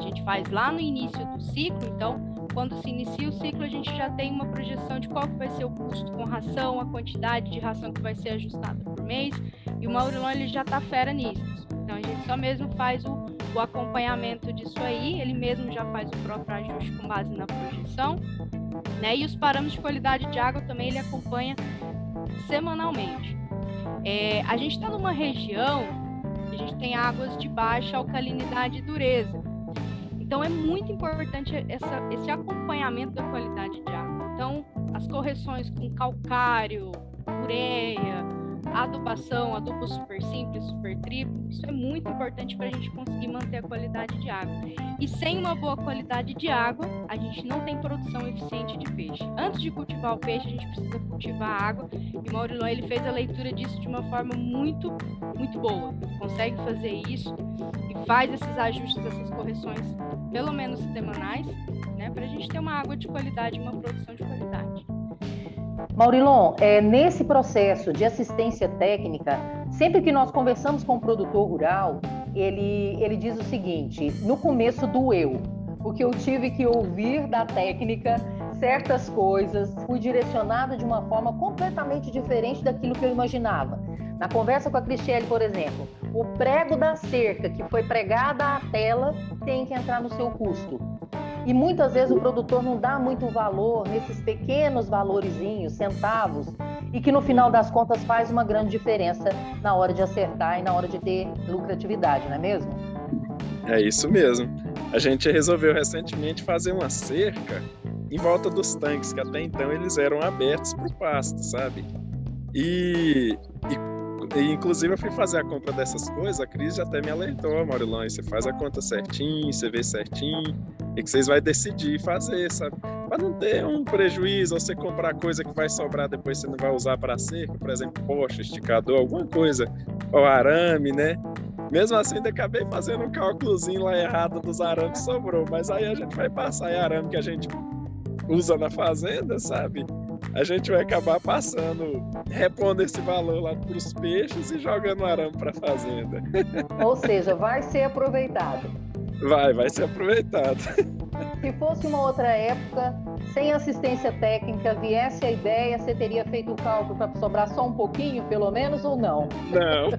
que 0.00 0.06
a 0.06 0.08
gente 0.08 0.22
faz 0.22 0.48
lá 0.48 0.72
no 0.72 0.80
início 0.80 1.24
do 1.26 1.40
ciclo, 1.40 1.86
então 1.94 2.18
quando 2.52 2.80
se 2.82 2.88
inicia 2.88 3.28
o 3.28 3.32
ciclo, 3.32 3.62
a 3.62 3.68
gente 3.68 3.94
já 3.96 4.10
tem 4.10 4.32
uma 4.32 4.46
projeção 4.46 4.98
de 4.98 5.08
qual 5.08 5.28
que 5.28 5.36
vai 5.36 5.48
ser 5.50 5.64
o 5.64 5.70
custo 5.70 6.10
com 6.12 6.24
ração, 6.24 6.80
a 6.80 6.86
quantidade 6.86 7.50
de 7.50 7.60
ração 7.60 7.92
que 7.92 8.00
vai 8.00 8.14
ser 8.14 8.30
ajustada 8.30 8.82
por 8.82 9.00
mês, 9.02 9.34
e 9.80 9.86
o 9.86 9.90
Maurilon 9.90 10.30
ele 10.30 10.48
já 10.48 10.62
está 10.62 10.80
fera 10.80 11.12
nisso. 11.12 11.42
Então 11.84 11.96
a 11.96 12.02
gente 12.02 12.26
só 12.26 12.36
mesmo 12.36 12.68
faz 12.76 13.04
o, 13.04 13.26
o 13.54 13.60
acompanhamento 13.60 14.52
disso 14.52 14.80
aí, 14.80 15.20
ele 15.20 15.34
mesmo 15.34 15.70
já 15.70 15.84
faz 15.92 16.08
o 16.08 16.16
próprio 16.24 16.56
ajuste 16.56 16.90
com 16.92 17.06
base 17.06 17.30
na 17.34 17.46
projeção, 17.46 18.16
né? 19.00 19.16
E 19.16 19.24
os 19.24 19.36
parâmetros 19.36 19.74
de 19.74 19.80
qualidade 19.80 20.26
de 20.26 20.38
água 20.38 20.60
também 20.62 20.88
ele 20.88 20.98
acompanha 20.98 21.54
semanalmente. 22.46 23.36
É, 24.04 24.42
a 24.42 24.56
gente 24.56 24.72
está 24.72 24.88
numa 24.88 25.12
região, 25.12 25.84
a 26.50 26.56
gente 26.56 26.74
tem 26.76 26.94
águas 26.94 27.36
de 27.38 27.48
baixa 27.48 27.96
alcalinidade 27.96 28.78
e 28.78 28.82
dureza. 28.82 29.49
Então 30.30 30.44
é 30.44 30.48
muito 30.48 30.92
importante 30.92 31.52
essa, 31.68 32.08
esse 32.12 32.30
acompanhamento 32.30 33.14
da 33.14 33.24
qualidade 33.24 33.82
de 33.82 33.92
água. 33.92 34.30
Então, 34.32 34.64
as 34.94 35.04
correções 35.08 35.68
com 35.70 35.92
calcário, 35.92 36.92
ureia, 37.42 38.24
adubação, 38.72 39.56
adubo 39.56 39.88
super 39.88 40.22
simples, 40.22 40.62
super 40.66 40.96
triplo, 40.98 41.48
isso 41.48 41.66
é 41.66 41.72
muito 41.72 42.08
importante 42.08 42.56
para 42.56 42.68
a 42.68 42.70
gente 42.70 42.88
conseguir 42.92 43.26
manter 43.26 43.56
a 43.56 43.62
qualidade 43.64 44.16
de 44.20 44.30
água. 44.30 44.54
E 45.00 45.08
sem 45.08 45.36
uma 45.36 45.56
boa 45.56 45.76
qualidade 45.76 46.32
de 46.34 46.48
água, 46.48 46.86
a 47.08 47.16
gente 47.16 47.44
não 47.44 47.64
tem 47.64 47.76
produção 47.78 48.28
eficiente 48.28 48.78
de 48.78 48.92
peixe. 48.92 49.24
Antes 49.36 49.60
de 49.60 49.72
cultivar 49.72 50.14
o 50.14 50.18
peixe, 50.18 50.46
a 50.46 50.50
gente 50.50 50.66
precisa 50.68 51.00
cultivar 51.00 51.60
a 51.60 51.66
água. 51.66 51.90
E 51.92 52.32
Maurilon 52.32 52.68
ele 52.68 52.82
fez 52.82 53.04
a 53.04 53.10
leitura 53.10 53.52
disso 53.52 53.80
de 53.80 53.88
uma 53.88 54.04
forma 54.04 54.36
muito, 54.36 54.96
muito 55.36 55.58
boa. 55.58 55.92
Ele 56.00 56.18
consegue 56.18 56.56
fazer 56.58 57.02
isso 57.08 57.34
faz 58.06 58.32
esses 58.32 58.58
ajustes, 58.58 59.04
essas 59.04 59.30
correções, 59.30 59.96
pelo 60.30 60.52
menos 60.52 60.80
semanais, 60.92 61.46
né, 61.96 62.10
para 62.10 62.24
a 62.24 62.28
gente 62.28 62.48
ter 62.48 62.58
uma 62.58 62.72
água 62.72 62.96
de 62.96 63.06
qualidade, 63.08 63.58
uma 63.58 63.72
produção 63.72 64.14
de 64.14 64.24
qualidade. 64.24 64.86
Maurilon, 65.94 66.54
é, 66.60 66.80
nesse 66.80 67.24
processo 67.24 67.92
de 67.92 68.04
assistência 68.04 68.68
técnica, 68.68 69.38
sempre 69.70 70.00
que 70.02 70.12
nós 70.12 70.30
conversamos 70.30 70.84
com 70.84 70.96
o 70.96 71.00
produtor 71.00 71.48
rural, 71.48 72.00
ele, 72.34 73.02
ele 73.02 73.16
diz 73.16 73.38
o 73.38 73.42
seguinte: 73.44 74.10
no 74.22 74.36
começo 74.36 74.86
doeu, 74.86 75.36
porque 75.82 76.04
eu 76.04 76.10
tive 76.10 76.50
que 76.50 76.66
ouvir 76.66 77.26
da 77.26 77.44
técnica 77.44 78.16
certas 78.54 79.08
coisas, 79.08 79.74
fui 79.86 79.98
direcionada 79.98 80.76
de 80.76 80.84
uma 80.84 81.02
forma 81.02 81.32
completamente 81.38 82.10
diferente 82.10 82.62
daquilo 82.62 82.94
que 82.94 83.04
eu 83.04 83.10
imaginava. 83.10 83.80
Na 84.18 84.28
conversa 84.28 84.70
com 84.70 84.76
a 84.76 84.82
Cristiane, 84.82 85.26
por 85.26 85.40
exemplo, 85.40 85.88
o 86.14 86.24
prego 86.36 86.76
da 86.76 86.96
cerca 86.96 87.48
que 87.48 87.62
foi 87.64 87.82
pregada 87.82 88.44
à 88.56 88.60
tela 88.72 89.14
tem 89.44 89.64
que 89.66 89.74
entrar 89.74 90.02
no 90.02 90.10
seu 90.10 90.30
custo. 90.30 90.80
E 91.46 91.54
muitas 91.54 91.94
vezes 91.94 92.10
o 92.10 92.20
produtor 92.20 92.62
não 92.62 92.78
dá 92.78 92.98
muito 92.98 93.26
valor 93.28 93.88
nesses 93.88 94.20
pequenos 94.20 94.88
valorizinhos, 94.88 95.72
centavos, 95.72 96.46
e 96.92 97.00
que 97.00 97.10
no 97.10 97.22
final 97.22 97.50
das 97.50 97.70
contas 97.70 98.02
faz 98.04 98.30
uma 98.30 98.44
grande 98.44 98.70
diferença 98.70 99.30
na 99.62 99.74
hora 99.74 99.92
de 99.92 100.02
acertar 100.02 100.58
e 100.58 100.62
na 100.62 100.72
hora 100.72 100.88
de 100.88 100.98
ter 100.98 101.28
lucratividade, 101.48 102.26
não 102.28 102.34
é 102.34 102.38
mesmo? 102.38 102.70
É 103.66 103.80
isso 103.80 104.10
mesmo. 104.10 104.48
A 104.92 104.98
gente 104.98 105.30
resolveu 105.30 105.72
recentemente 105.72 106.42
fazer 106.42 106.72
uma 106.72 106.90
cerca 106.90 107.62
em 108.10 108.18
volta 108.18 108.50
dos 108.50 108.74
tanques, 108.74 109.12
que 109.12 109.20
até 109.20 109.40
então 109.40 109.72
eles 109.72 109.96
eram 109.96 110.20
abertos 110.20 110.74
para 110.74 110.86
o 110.86 110.92
pasto, 110.94 111.40
sabe? 111.44 111.84
E, 112.52 113.38
e, 113.70 113.99
e, 114.36 114.52
inclusive 114.52 114.94
eu 114.94 114.98
fui 114.98 115.10
fazer 115.10 115.38
a 115.38 115.44
compra 115.44 115.72
dessas 115.72 116.08
coisas, 116.10 116.40
a 116.40 116.46
Cris 116.46 116.76
já 116.76 116.84
até 116.84 117.00
me 117.00 117.10
alertou, 117.10 117.66
Maurilão, 117.66 118.08
você 118.08 118.22
faz 118.22 118.46
a 118.46 118.52
conta 118.52 118.80
certinho, 118.80 119.52
você 119.52 119.68
vê 119.68 119.82
certinho, 119.82 120.56
e 120.96 121.02
que 121.02 121.10
vocês 121.10 121.26
vão 121.26 121.40
decidir 121.40 122.00
fazer, 122.00 122.50
sabe? 122.52 122.76
Para 122.80 123.18
não 123.18 123.32
ter 123.34 123.64
um 123.64 123.84
prejuízo, 123.84 124.54
ou 124.54 124.60
você 124.60 124.74
comprar 124.74 125.14
coisa 125.14 125.42
que 125.42 125.52
vai 125.52 125.68
sobrar 125.68 126.08
depois 126.08 126.38
você 126.38 126.46
não 126.46 126.56
vai 126.56 126.72
usar 126.72 126.96
para 126.96 127.18
cerca, 127.18 127.54
por 127.54 127.70
exemplo, 127.70 128.04
poxa, 128.04 128.40
esticador, 128.40 128.98
alguma 128.98 129.26
coisa, 129.26 129.66
ou 130.12 130.24
arame, 130.24 130.92
né? 130.92 131.16
Mesmo 131.72 131.96
assim, 131.96 132.16
ainda 132.16 132.30
acabei 132.30 132.64
fazendo 132.70 133.04
um 133.04 133.12
cálculozinho 133.12 133.84
lá 133.84 133.96
errado 133.96 134.40
dos 134.40 134.60
arames 134.60 134.98
sobrou, 135.00 135.44
mas 135.50 135.70
aí 135.70 135.86
a 135.86 135.94
gente 135.94 136.14
vai 136.16 136.28
passar 136.28 136.72
em 136.72 136.76
arame 136.76 137.08
que 137.08 137.16
a 137.16 137.22
gente 137.22 137.48
usa 138.28 138.56
na 138.56 138.70
fazenda, 138.70 139.38
sabe? 139.38 139.84
A 140.34 140.44
gente 140.44 140.70
vai 140.70 140.82
acabar 140.82 141.18
passando, 141.20 142.02
repondo 142.30 142.82
esse 142.82 143.00
valor 143.00 143.42
lá 143.42 143.54
para 143.54 143.76
os 143.76 143.92
peixes 143.94 144.50
e 144.50 144.58
jogando 144.58 145.04
arame 145.04 145.36
para 145.36 145.50
a 145.50 145.54
fazenda. 145.54 146.22
Ou 146.84 146.96
seja, 146.96 147.34
vai 147.34 147.62
ser 147.62 147.84
aproveitado. 147.84 148.70
Vai, 149.22 149.52
vai 149.52 149.68
ser 149.68 149.84
aproveitado. 149.84 150.58
Se 151.40 151.52
fosse 151.54 151.86
uma 151.86 152.06
outra 152.06 152.28
época, 152.28 152.94
sem 153.34 153.52
assistência 153.52 154.12
técnica, 154.12 154.74
viesse 154.74 155.24
a 155.24 155.32
ideia, 155.32 155.78
você 155.78 155.94
teria 155.94 156.24
feito 156.24 156.52
o 156.52 156.56
cálculo 156.56 156.96
para 156.96 157.14
sobrar 157.16 157.48
só 157.48 157.66
um 157.66 157.72
pouquinho, 157.72 158.24
pelo 158.24 158.50
menos, 158.50 158.84
ou 158.84 158.96
não? 158.96 159.28
Não. 159.50 159.90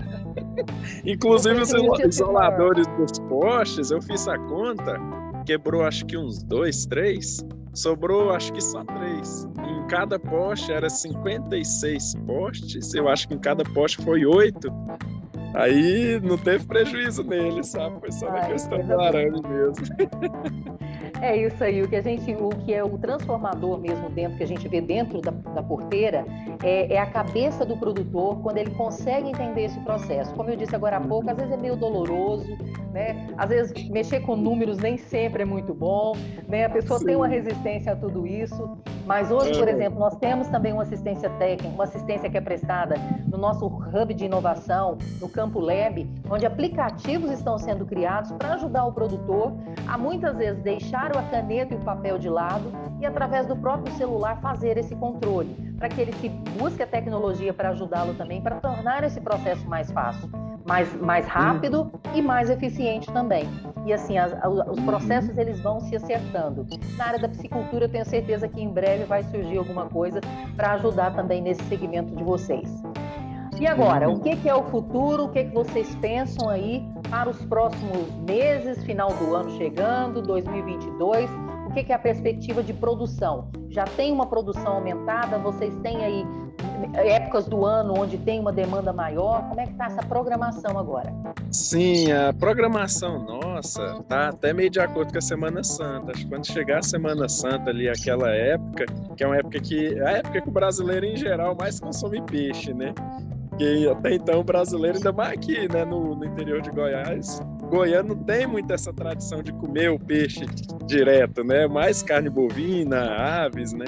Inclusive 1.06 1.62
os 1.62 2.00
isoladores 2.00 2.88
dos 2.98 3.20
postes, 3.28 3.92
eu 3.92 4.02
fiz 4.02 4.28
a 4.28 4.38
conta, 4.38 5.00
quebrou 5.46 5.84
acho 5.84 6.06
que 6.06 6.18
uns 6.18 6.42
dois, 6.44 6.86
três, 6.86 7.46
sobrou 7.74 8.32
acho 8.32 8.52
que 8.54 8.62
só 8.62 8.84
três. 8.84 9.48
Em 9.68 9.88
cada 9.88 10.20
poste 10.20 10.72
era 10.72 10.90
56 10.90 12.16
postes, 12.26 12.94
eu 12.94 13.08
acho 13.08 13.28
que 13.28 13.34
em 13.34 13.40
cada 13.40 13.64
poste 13.64 14.02
foi 14.04 14.26
oito. 14.26 14.72
Aí 15.54 16.20
não 16.22 16.38
teve 16.38 16.66
prejuízo 16.66 17.24
nele, 17.24 17.64
sabe? 17.64 18.00
Foi 18.00 18.12
só 18.12 18.30
uma 18.30 18.42
questão 18.42 18.80
do 18.86 19.00
arame 19.00 19.42
mesmo. 19.42 19.86
É 21.22 21.38
isso 21.38 21.64
aí, 21.64 21.84
o 21.84 21.88
que 21.88 21.96
a 21.96 22.02
gente, 22.02 22.34
o 22.34 22.50
que 22.50 22.74
é 22.74 22.84
o 22.84 22.98
transformador 22.98 23.80
mesmo 23.80 24.10
dentro, 24.10 24.38
que 24.38 24.44
a 24.44 24.48
gente 24.48 24.68
vê 24.68 24.82
dentro 24.82 25.22
da, 25.22 25.30
da 25.30 25.62
porteira, 25.62 26.26
é, 26.64 26.96
é, 26.96 27.00
a 27.00 27.06
cabeça 27.06 27.64
do 27.64 27.78
produtor 27.78 28.42
quando 28.42 28.58
ele 28.58 28.72
consegue 28.72 29.30
entender 29.30 29.66
esse 29.66 29.80
processo. 29.82 30.34
Como 30.34 30.50
eu 30.50 30.56
disse 30.56 30.76
agora 30.76 30.98
há 30.98 31.02
pouco, 31.02 31.30
às 31.30 31.38
vezes 31.38 31.54
é 31.54 31.58
meio 31.58 31.76
doloroso, 31.76 32.58
né? 32.92 33.28
Às 33.38 33.50
vezes 33.50 33.90
mexer 33.90 34.22
com 34.22 34.36
números 34.36 34.80
nem 34.80 34.98
sempre 34.98 35.44
é 35.44 35.46
muito 35.46 35.76
bom, 35.76 36.14
né? 36.48 36.66
A 36.66 36.70
pessoa 36.70 36.98
Sim. 36.98 37.06
tem 37.06 37.16
uma 37.16 37.28
resistência 37.28 37.94
a 37.94 37.96
tudo 37.96 38.26
isso. 38.26 38.78
Mas 39.12 39.30
hoje, 39.30 39.60
por 39.60 39.68
é. 39.68 39.72
exemplo, 39.72 40.00
nós 40.00 40.16
temos 40.20 40.48
também 40.48 40.72
uma 40.72 40.84
assistência 40.84 41.30
técnica, 41.32 41.68
uma 41.68 41.84
assistência 41.84 42.30
que 42.30 42.38
é 42.38 42.40
prestada 42.40 42.96
no 43.28 43.38
nosso 43.38 43.66
hub 43.66 44.14
de 44.14 44.24
inovação, 44.24 44.98
no 45.20 45.28
Campo 45.28 45.60
Lab, 45.60 46.10
onde 46.30 46.46
aplicativos 46.46 47.30
estão 47.30 47.58
sendo 47.58 47.86
criados 47.86 48.32
para 48.32 48.54
ajudar 48.54 48.86
o 48.86 48.94
produtor 48.94 49.52
a 49.86 49.98
muitas 49.98 50.38
vezes 50.38 50.64
deixar 50.64 51.12
a 51.18 51.24
caneta 51.24 51.74
e 51.74 51.78
o 51.78 51.82
papel 51.82 52.18
de 52.18 52.30
lado 52.30 52.72
e 53.02 53.06
através 53.06 53.46
do 53.46 53.56
próprio 53.58 53.94
celular 53.96 54.40
fazer 54.40 54.78
esse 54.78 54.96
controle, 54.96 55.58
para 55.78 55.90
que 55.90 56.00
ele 56.00 56.14
se 56.14 56.30
busque 56.30 56.82
a 56.82 56.88
tecnologia 56.88 57.54
para 57.54 57.72
ajudá-lo 57.72 58.14
também, 58.14 58.42
para 58.42 58.62
tornar 58.62 59.04
esse 59.04 59.20
processo 59.20 59.68
mais 59.68 59.92
fácil 59.92 60.30
mais, 60.66 60.94
mais 61.02 61.26
rápido 61.28 61.82
uhum. 61.82 62.16
e 62.16 62.22
mais 62.22 62.50
eficiente 62.50 63.12
também. 63.12 63.48
E 63.86 63.94
assim, 63.94 64.18
as, 64.18 64.32
os 64.46 64.78
uhum. 64.78 64.86
processos 64.86 65.38
eles 65.38 65.60
vão 65.60 65.80
se 65.80 65.96
acertando. 65.96 66.66
Na 66.98 67.06
área 67.06 67.20
da 67.20 67.30
psicultura, 67.30 67.86
eu 67.86 67.90
tenho 67.90 68.06
certeza 68.06 68.48
que 68.48 68.62
em 68.62 68.70
breve 68.70 69.06
vai 69.06 69.24
surgir 69.24 69.58
alguma 69.58 69.88
coisa 69.88 70.22
para 70.56 70.74
ajudar 70.74 71.16
também 71.16 71.42
nesse 71.42 71.64
segmento 71.64 72.16
de 72.16 72.24
vocês. 72.24 72.70
E 73.60 73.68
agora, 73.68 74.10
o 74.10 74.20
que, 74.20 74.36
que 74.38 74.50
é 74.50 74.56
o 74.56 74.64
futuro? 74.64 75.26
O 75.26 75.30
que, 75.30 75.44
que 75.44 75.54
vocês 75.54 75.94
pensam 75.98 76.50
aí 76.50 76.84
para 77.12 77.30
os 77.30 77.38
próximos 77.46 78.12
meses, 78.28 78.84
final 78.84 79.14
do 79.14 79.36
ano 79.36 79.52
chegando, 79.52 80.22
2022? 80.22 81.30
O 81.68 81.74
que, 81.74 81.84
que 81.84 81.92
é 81.92 81.96
a 81.96 82.00
perspectiva 82.00 82.64
de 82.64 82.74
produção? 82.74 83.50
Já 83.70 83.86
tem 83.86 84.12
uma 84.12 84.26
produção 84.26 84.74
aumentada? 84.74 85.38
Vocês 85.38 85.76
têm 85.84 86.04
aí 86.04 86.26
épocas 86.94 87.46
do 87.46 87.66
ano 87.66 87.94
onde 87.98 88.18
tem 88.18 88.40
uma 88.40 88.52
demanda 88.52 88.92
maior? 88.94 89.48
Como 89.50 89.60
é 89.60 89.66
que 89.66 89.72
está 89.72 89.86
essa 89.86 90.04
programação 90.04 90.78
agora? 90.78 91.14
Sim, 91.52 92.12
a 92.12 92.34
programação 92.34 93.20
nossa 93.24 93.98
está 94.00 94.30
até 94.30 94.54
meio 94.54 94.70
de 94.70 94.80
acordo 94.80 95.12
com 95.12 95.18
a 95.18 95.22
Semana 95.22 95.64
Santa. 95.64 96.12
Acho 96.12 96.22
que 96.22 96.30
quando 96.30 96.46
chegar 96.46 96.80
a 96.80 96.84
Semana 96.84 97.28
Santa 97.28 97.70
ali, 97.70 97.90
aquela 97.90 98.30
época, 98.30 98.86
que 99.16 99.24
é 99.24 99.28
uma 99.28 99.38
época 99.38 99.60
que 99.60 100.00
a 100.02 100.12
época 100.12 100.42
que 100.42 100.50
o 100.50 100.52
brasileiro 100.52 101.06
em 101.06 101.18
geral 101.18 101.56
mais 101.56 101.80
consome 101.80 102.22
peixe, 102.22 102.74
né? 102.74 102.94
Porque 103.50 103.88
até 103.92 104.16
então 104.16 104.40
o 104.40 104.44
brasileiro, 104.44 104.98
ainda 104.98 105.12
mais 105.12 105.34
aqui, 105.34 105.68
né, 105.72 105.86
no, 105.86 106.16
no 106.16 106.26
interior 106.26 106.62
de 106.62 106.72
Goiás, 106.72 107.42
goiano 107.70 108.16
tem 108.16 108.48
muito 108.48 108.74
essa 108.74 108.92
tradição 108.92 109.44
de 109.44 109.54
comer 109.54 109.90
o 109.92 110.00
peixe 110.00 110.46
direto, 110.86 111.44
né? 111.44 111.68
Mais 111.68 112.02
carne 112.02 112.30
bovina, 112.30 113.02
aves, 113.16 113.72
né? 113.74 113.86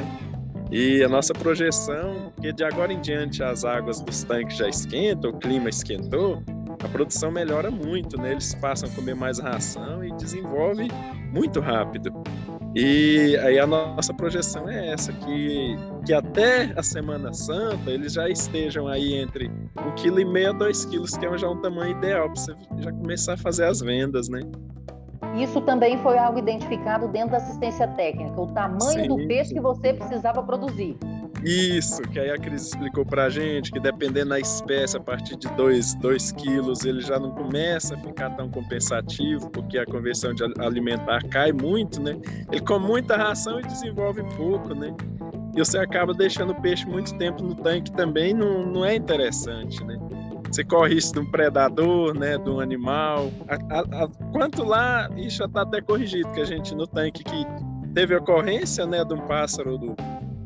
E 0.73 1.03
a 1.03 1.07
nossa 1.07 1.35
projeção, 1.35 2.33
que 2.41 2.51
de 2.51 2.63
agora 2.63 2.91
em 2.91 2.99
diante 2.99 3.43
as 3.43 3.63
águas 3.63 4.01
dos 4.01 4.23
tanques 4.23 4.57
já 4.57 4.67
esquentam, 4.67 5.29
o 5.29 5.37
clima 5.37 5.69
esquentou, 5.69 6.41
a 6.83 6.87
produção 6.87 7.29
melhora 7.29 7.69
muito, 7.69 8.19
né? 8.19 8.31
Eles 8.31 8.55
passam 8.55 8.89
a 8.89 8.91
comer 8.93 9.13
mais 9.13 9.37
ração 9.37 10.03
e 10.03 10.11
desenvolve 10.13 10.87
muito 11.31 11.59
rápido. 11.59 12.11
E 12.75 13.37
aí 13.43 13.59
a 13.59 13.67
nossa 13.67 14.15
projeção 14.15 14.67
é 14.67 14.93
essa, 14.93 15.13
que, 15.13 15.75
que 16.07 16.11
até 16.11 16.73
a 16.75 16.81
Semana 16.81 17.31
Santa 17.31 17.91
eles 17.91 18.13
já 18.13 18.27
estejam 18.27 18.87
aí 18.87 19.13
entre 19.13 19.51
um 19.77 19.93
quilo 19.95 20.19
e 20.19 20.25
meio 20.25 20.49
a 20.49 20.53
dois 20.53 20.85
quilos, 20.85 21.15
que 21.15 21.23
é 21.23 21.37
já 21.37 21.47
um 21.47 21.61
tamanho 21.61 21.95
ideal 21.95 22.31
para 22.31 22.41
você 22.41 22.55
já 22.79 22.91
começar 22.91 23.33
a 23.33 23.37
fazer 23.37 23.65
as 23.65 23.79
vendas, 23.79 24.27
né? 24.27 24.39
Isso 25.35 25.61
também 25.61 25.97
foi 25.97 26.17
algo 26.17 26.37
identificado 26.37 27.07
dentro 27.07 27.31
da 27.31 27.37
assistência 27.37 27.87
técnica, 27.87 28.39
o 28.39 28.47
tamanho 28.47 29.01
sim, 29.01 29.07
do 29.07 29.15
peixe 29.27 29.53
que 29.53 29.59
você 29.59 29.93
precisava 29.93 30.43
produzir. 30.43 30.97
Isso, 31.43 32.01
que 32.03 32.19
aí 32.19 32.29
a 32.29 32.37
Cris 32.37 32.67
explicou 32.67 33.05
pra 33.05 33.29
gente 33.29 33.69
que 33.71 33.79
dependendo 33.79 34.29
da 34.29 34.39
espécie, 34.39 34.95
a 34.95 34.99
partir 34.99 35.35
de 35.35 35.47
2 35.49 36.31
quilos, 36.33 36.85
ele 36.85 37.01
já 37.01 37.19
não 37.19 37.31
começa 37.31 37.95
a 37.95 37.97
ficar 37.97 38.29
tão 38.31 38.49
compensativo, 38.49 39.49
porque 39.49 39.77
a 39.77 39.85
conversão 39.85 40.33
de 40.33 40.43
alimentar 40.59 41.21
cai 41.29 41.51
muito, 41.51 42.01
né? 42.01 42.17
Ele 42.49 42.61
come 42.61 42.85
muita 42.85 43.17
ração 43.17 43.59
e 43.59 43.63
desenvolve 43.63 44.23
pouco, 44.37 44.73
né? 44.73 44.95
E 45.55 45.59
você 45.59 45.77
acaba 45.77 46.13
deixando 46.13 46.51
o 46.51 46.61
peixe 46.61 46.85
muito 46.87 47.15
tempo 47.17 47.43
no 47.43 47.53
tanque 47.55 47.91
também, 47.91 48.33
não, 48.33 48.65
não 48.65 48.85
é 48.85 48.95
interessante, 48.95 49.83
né? 49.83 49.99
Você 50.53 50.63
corre 50.63 50.93
isso 50.93 51.11
de 51.11 51.19
um 51.19 51.25
predador, 51.25 52.13
né, 52.13 52.37
de 52.37 52.47
um 52.47 52.59
animal. 52.59 53.31
A, 53.47 53.55
a, 53.75 54.03
a, 54.03 54.07
quanto 54.31 54.63
lá, 54.63 55.09
isso 55.17 55.37
já 55.37 55.45
está 55.45 55.63
até 55.63 55.81
corrigido, 55.81 56.31
que 56.31 56.41
a 56.41 56.45
gente 56.45 56.75
no 56.75 56.85
tanque 56.85 57.23
que 57.23 57.43
teve 57.95 58.15
ocorrência, 58.15 58.85
né, 58.85 59.03
de 59.03 59.15
um 59.15 59.21
pássaro 59.21 59.79
do, 59.79 59.95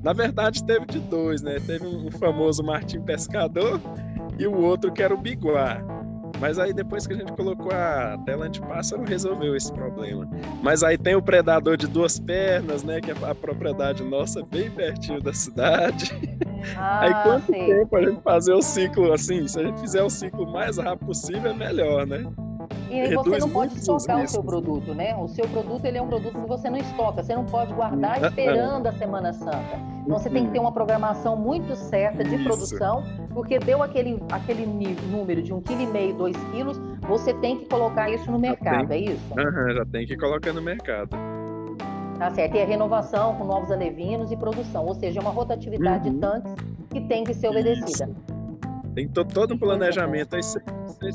na 0.02 0.14
verdade, 0.14 0.64
teve 0.64 0.86
de 0.86 1.00
dois, 1.02 1.42
né? 1.42 1.60
Teve 1.60 1.86
um 1.86 2.10
famoso 2.10 2.64
Martim 2.64 3.02
Pescador 3.02 3.82
e 4.40 4.48
o 4.48 4.56
outro 4.56 4.94
que 4.94 5.04
era 5.04 5.14
o 5.14 5.18
Biguá. 5.18 5.82
Mas 6.40 6.58
aí 6.58 6.72
depois 6.72 7.06
que 7.06 7.12
a 7.12 7.18
gente 7.18 7.34
colocou 7.34 7.74
a 7.74 8.18
tela 8.26 8.46
antipássaro, 8.46 9.04
resolveu 9.04 9.58
esse 9.58 9.74
problema. 9.74 10.26
Mas 10.64 10.84
aí 10.84 10.98
tem 10.98 11.16
o 11.16 11.22
predador 11.22 11.76
de 11.76 11.88
duas 11.88 12.18
pernas, 12.18 12.82
né? 12.82 13.02
Que 13.02 13.12
é 13.12 13.16
a 13.24 13.36
propriedade 13.36 14.02
nossa 14.06 14.42
bem 14.46 14.72
pertinho 14.72 15.22
da 15.22 15.34
cidade. 15.34 16.18
Ah, 16.76 17.00
aí 17.02 17.14
quanto 17.24 17.46
sim. 17.46 17.66
tempo 17.66 17.96
a 17.96 18.02
gente 18.02 18.22
fazer 18.22 18.54
o 18.54 18.62
ciclo 18.62 19.12
assim? 19.14 19.48
Se 19.48 19.60
a 19.60 19.64
gente 19.64 19.80
fizer 19.82 20.04
o 20.04 20.10
ciclo 20.10 20.52
mais 20.52 20.78
rápido 20.78 21.08
possível, 21.08 21.52
é 21.52 21.54
melhor, 21.54 22.06
né? 22.06 22.26
E 22.90 23.14
você 23.16 23.38
não 23.38 23.50
pode 23.50 23.78
estocar 23.78 24.24
o 24.24 24.28
seu 24.28 24.44
produto, 24.44 24.94
né? 24.94 25.16
O 25.16 25.28
seu 25.28 25.48
produto 25.48 25.86
ele 25.86 25.98
é 25.98 26.02
um 26.02 26.08
produto 26.08 26.40
que 26.40 26.48
você 26.48 26.70
não 26.70 26.78
estoca, 26.78 27.22
você 27.22 27.36
não 27.36 27.46
pode 27.46 27.74
guardar 27.74 28.22
hum, 28.22 28.28
esperando 28.28 28.88
a 28.88 28.92
Semana 28.94 29.34
Santa. 29.34 29.98
Então 30.06 30.18
você 30.18 30.30
tem 30.30 30.46
que 30.46 30.54
ter 30.54 30.60
uma 30.60 30.72
programação 30.72 31.36
muito 31.36 31.76
certa 31.76 32.24
de 32.24 32.38
produção, 32.44 33.04
porque 33.34 33.60
deu 33.60 33.84
aquele, 33.84 34.24
aquele 34.32 34.66
número 35.12 35.42
de 35.42 35.54
um 35.54 35.62
quilo 35.62 35.82
e 35.82 35.88
meio, 35.88 36.14
dois 36.14 36.36
quilos, 36.52 36.80
você 37.02 37.34
tem 37.34 37.58
que 37.58 37.66
colocar 37.66 38.10
isso 38.10 38.32
no 38.32 38.40
mercado, 38.40 38.92
é 38.94 39.00
isso? 39.00 39.34
Uhum, 39.38 39.74
já 39.74 39.86
tem 39.86 40.06
que 40.06 40.16
colocar 40.16 40.54
no 40.54 40.62
mercado. 40.62 41.10
Tá 42.18 42.32
certo. 42.32 42.56
E 42.56 42.62
a 42.62 42.66
renovação 42.66 43.36
com 43.36 43.44
novos 43.44 43.72
alevinos 43.72 44.32
e 44.32 44.38
produção, 44.38 44.86
ou 44.86 44.96
seja, 44.96 45.20
uma 45.22 45.30
rotatividade 45.30 46.08
uhum. 46.08 46.16
de 46.16 46.20
tanques 46.20 46.56
que 46.90 47.02
tem 47.02 47.24
que 47.24 47.34
ser 47.34 47.50
obedecida. 47.50 48.10
Tem 48.96 49.08
todo 49.08 49.54
um 49.54 49.58
planejamento. 49.58 50.36
Aí 50.36 50.42
você, 50.42 50.60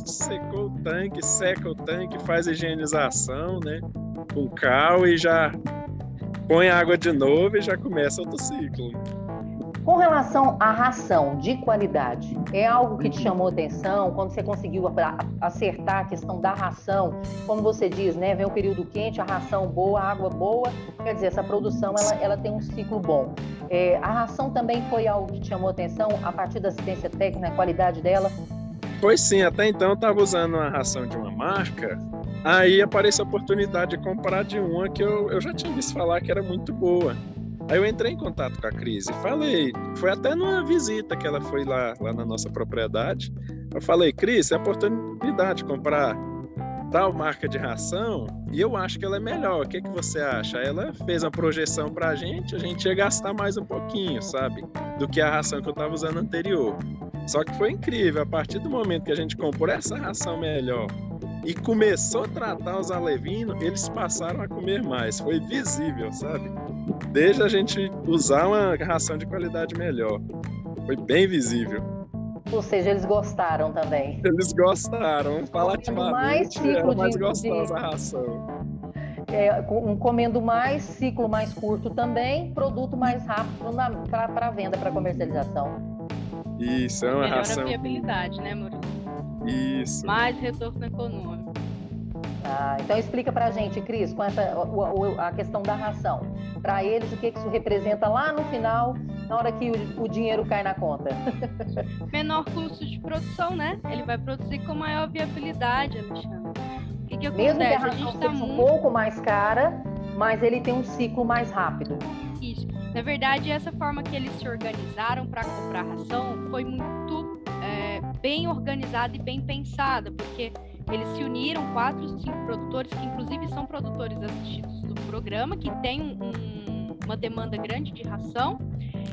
secou 0.06 0.66
o 0.66 0.70
tanque, 0.84 1.24
seca 1.24 1.68
o 1.68 1.74
tanque, 1.74 2.18
faz 2.20 2.46
higienização, 2.46 3.58
né? 3.58 3.80
Com 4.32 4.48
cal 4.48 5.04
e 5.06 5.18
já 5.18 5.50
põe 6.46 6.68
água 6.68 6.96
de 6.96 7.10
novo 7.10 7.56
e 7.56 7.60
já 7.60 7.76
começa 7.76 8.20
outro 8.20 8.40
ciclo. 8.40 8.92
Com 9.84 9.96
relação 9.96 10.56
à 10.60 10.70
ração 10.70 11.36
de 11.38 11.56
qualidade, 11.56 12.38
é 12.52 12.64
algo 12.64 12.98
que 12.98 13.10
te 13.10 13.20
chamou 13.20 13.48
atenção 13.48 14.12
quando 14.12 14.30
você 14.30 14.40
conseguiu 14.40 14.84
acertar 15.40 16.02
a 16.02 16.04
questão 16.04 16.40
da 16.40 16.54
ração? 16.54 17.20
Como 17.46 17.60
você 17.62 17.88
diz, 17.88 18.14
né? 18.14 18.32
Vem 18.32 18.46
o 18.46 18.50
período 18.50 18.84
quente, 18.84 19.20
a 19.20 19.24
ração 19.24 19.66
boa, 19.66 20.00
a 20.00 20.12
água 20.12 20.30
boa, 20.30 20.70
quer 21.02 21.14
dizer, 21.14 21.26
essa 21.26 21.42
produção 21.42 21.96
ela, 21.98 22.14
ela 22.20 22.36
tem 22.36 22.52
um 22.52 22.60
ciclo 22.60 23.00
bom. 23.00 23.34
É, 23.68 23.96
a 23.96 24.12
ração 24.12 24.50
também 24.50 24.82
foi 24.88 25.08
algo 25.08 25.32
que 25.32 25.40
te 25.40 25.48
chamou 25.48 25.70
atenção 25.70 26.08
a 26.22 26.30
partir 26.30 26.60
da 26.60 26.68
assistência 26.68 27.10
técnica, 27.10 27.48
a 27.48 27.50
qualidade 27.50 28.00
dela? 28.00 28.30
Pois 29.00 29.20
sim, 29.20 29.42
até 29.42 29.66
então 29.66 29.88
eu 29.88 29.94
estava 29.94 30.22
usando 30.22 30.54
uma 30.54 30.68
ração 30.68 31.08
de 31.08 31.16
uma 31.16 31.32
marca, 31.32 31.98
aí 32.44 32.80
apareceu 32.80 33.24
a 33.24 33.28
oportunidade 33.28 33.96
de 33.96 34.04
comprar 34.04 34.44
de 34.44 34.60
uma 34.60 34.88
que 34.88 35.02
eu, 35.02 35.28
eu 35.28 35.40
já 35.40 35.52
tinha 35.52 35.72
visto 35.72 35.92
falar 35.92 36.20
que 36.20 36.30
era 36.30 36.40
muito 36.40 36.72
boa. 36.72 37.16
Aí 37.72 37.78
eu 37.78 37.86
entrei 37.86 38.12
em 38.12 38.18
contato 38.18 38.60
com 38.60 38.66
a 38.66 38.70
Cris 38.70 39.08
e 39.08 39.14
falei, 39.22 39.72
foi 39.96 40.10
até 40.10 40.34
numa 40.34 40.62
visita 40.62 41.16
que 41.16 41.26
ela 41.26 41.40
foi 41.40 41.64
lá, 41.64 41.94
lá 41.98 42.12
na 42.12 42.22
nossa 42.22 42.50
propriedade. 42.50 43.32
Eu 43.74 43.80
falei, 43.80 44.12
Cris, 44.12 44.52
é 44.52 44.56
a 44.56 44.58
oportunidade 44.58 45.62
de 45.62 45.64
comprar 45.64 46.14
tal 46.90 47.14
marca 47.14 47.48
de 47.48 47.56
ração 47.56 48.26
e 48.52 48.60
eu 48.60 48.76
acho 48.76 48.98
que 48.98 49.06
ela 49.06 49.16
é 49.16 49.20
melhor. 49.20 49.64
O 49.64 49.66
que, 49.70 49.80
que 49.80 49.88
você 49.88 50.20
acha? 50.20 50.58
Ela 50.58 50.92
fez 51.06 51.22
uma 51.22 51.30
projeção 51.30 51.88
para 51.88 52.08
a 52.08 52.14
gente, 52.14 52.54
a 52.54 52.58
gente 52.58 52.86
ia 52.86 52.94
gastar 52.94 53.32
mais 53.32 53.56
um 53.56 53.64
pouquinho, 53.64 54.20
sabe? 54.20 54.62
Do 54.98 55.08
que 55.08 55.22
a 55.22 55.30
ração 55.30 55.62
que 55.62 55.68
eu 55.68 55.72
estava 55.72 55.94
usando 55.94 56.18
anterior. 56.18 56.76
Só 57.26 57.42
que 57.42 57.54
foi 57.54 57.70
incrível, 57.70 58.20
a 58.20 58.26
partir 58.26 58.58
do 58.58 58.68
momento 58.68 59.04
que 59.04 59.12
a 59.12 59.16
gente 59.16 59.34
comprou 59.34 59.70
essa 59.70 59.96
ração 59.96 60.38
melhor 60.38 60.88
e 61.42 61.54
começou 61.54 62.24
a 62.24 62.28
tratar 62.28 62.78
os 62.78 62.90
alevinos, 62.90 63.58
eles 63.62 63.88
passaram 63.88 64.42
a 64.42 64.48
comer 64.48 64.82
mais. 64.82 65.18
Foi 65.18 65.40
visível, 65.40 66.12
sabe? 66.12 66.50
Desde 67.10 67.42
a 67.42 67.48
gente 67.48 67.90
usar 68.06 68.46
uma 68.46 68.74
ração 68.76 69.16
de 69.16 69.26
qualidade 69.26 69.74
melhor. 69.74 70.20
Foi 70.86 70.96
bem 70.96 71.26
visível. 71.26 71.82
Ou 72.50 72.60
seja, 72.60 72.90
eles 72.90 73.04
gostaram 73.04 73.72
também. 73.72 74.20
Eles 74.24 74.52
gostaram, 74.52 75.46
falativamente. 75.46 76.12
Mais 76.12 76.52
ciclo 76.52 76.96
mais 76.96 77.14
de, 77.14 77.18
gostosa 77.18 77.74
de... 77.74 77.80
a 77.80 77.82
ração. 77.82 78.46
É, 79.28 79.64
um, 79.70 79.96
comendo 79.96 80.42
mais, 80.42 80.82
ciclo 80.82 81.28
mais 81.28 81.54
curto 81.54 81.88
também, 81.90 82.52
produto 82.52 82.96
mais 82.96 83.24
rápido 83.24 83.74
para 84.10 84.50
venda, 84.50 84.76
para 84.76 84.90
comercialização. 84.90 85.92
Isso, 86.58 87.06
é 87.06 87.10
uma 87.10 87.22
Melhora 87.22 87.38
ração. 87.38 87.62
a 87.62 87.66
viabilidade, 87.66 88.40
né, 88.40 88.54
Murilo? 88.54 88.80
Isso. 89.46 90.06
Mais 90.06 90.38
retorno 90.38 90.84
econômico. 90.84 91.52
Ah, 92.44 92.76
então 92.80 92.98
explica 92.98 93.32
para 93.32 93.46
a 93.46 93.50
gente, 93.50 93.80
Cris, 93.80 94.12
com 94.12 94.22
essa, 94.22 94.42
a, 94.42 95.28
a 95.28 95.32
questão 95.32 95.62
da 95.62 95.74
ração. 95.74 96.20
Para 96.62 96.84
eles, 96.84 97.12
o 97.12 97.16
que 97.16 97.28
isso 97.28 97.48
representa 97.48 98.08
lá 98.08 98.32
no 98.32 98.44
final, 98.44 98.94
na 99.28 99.36
hora 99.36 99.50
que 99.50 99.70
o, 99.70 100.04
o 100.04 100.08
dinheiro 100.08 100.46
cai 100.46 100.62
na 100.62 100.74
conta? 100.74 101.10
Menor 102.12 102.44
custo 102.44 102.86
de 102.86 103.00
produção, 103.00 103.56
né? 103.56 103.80
Ele 103.90 104.04
vai 104.04 104.16
produzir 104.16 104.60
com 104.60 104.72
maior 104.72 105.10
viabilidade, 105.10 105.98
Alexandre. 105.98 106.52
O 107.02 107.06
que, 107.06 107.16
que 107.16 107.26
acontece? 107.26 107.58
Mesmo 107.58 107.58
que 107.58 107.74
a 107.74 107.78
ração 107.78 108.12
seja 108.12 108.28
muito... 108.30 108.52
um 108.52 108.56
pouco 108.56 108.90
mais 108.90 109.18
cara, 109.20 109.82
mas 110.16 110.40
ele 110.40 110.60
tem 110.60 110.72
um 110.72 110.84
ciclo 110.84 111.24
mais 111.24 111.50
rápido. 111.50 111.98
Isso. 112.40 112.66
Na 112.94 113.02
verdade, 113.02 113.50
essa 113.50 113.72
forma 113.72 114.02
que 114.02 114.14
eles 114.14 114.32
se 114.38 114.48
organizaram 114.48 115.26
para 115.26 115.42
comprar 115.42 115.82
ração 115.82 116.48
foi 116.48 116.64
muito 116.64 117.42
é, 117.62 118.00
bem 118.20 118.46
organizada 118.46 119.16
e 119.16 119.18
bem 119.18 119.40
pensada, 119.40 120.12
porque 120.12 120.52
eles 120.94 121.08
se 121.08 121.24
uniram, 121.24 121.72
quatro, 121.72 122.06
cinco 122.20 122.44
produtores, 122.44 122.92
que 122.92 123.04
inclusive 123.04 123.48
são 123.48 123.66
produtores 123.66 124.18
assistidos 124.22 124.82
do 124.82 124.94
programa, 125.06 125.56
que 125.56 125.70
tem 125.80 126.00
um, 126.00 126.96
uma 127.04 127.16
demanda 127.16 127.56
grande 127.56 127.92
de 127.92 128.02
ração, 128.02 128.58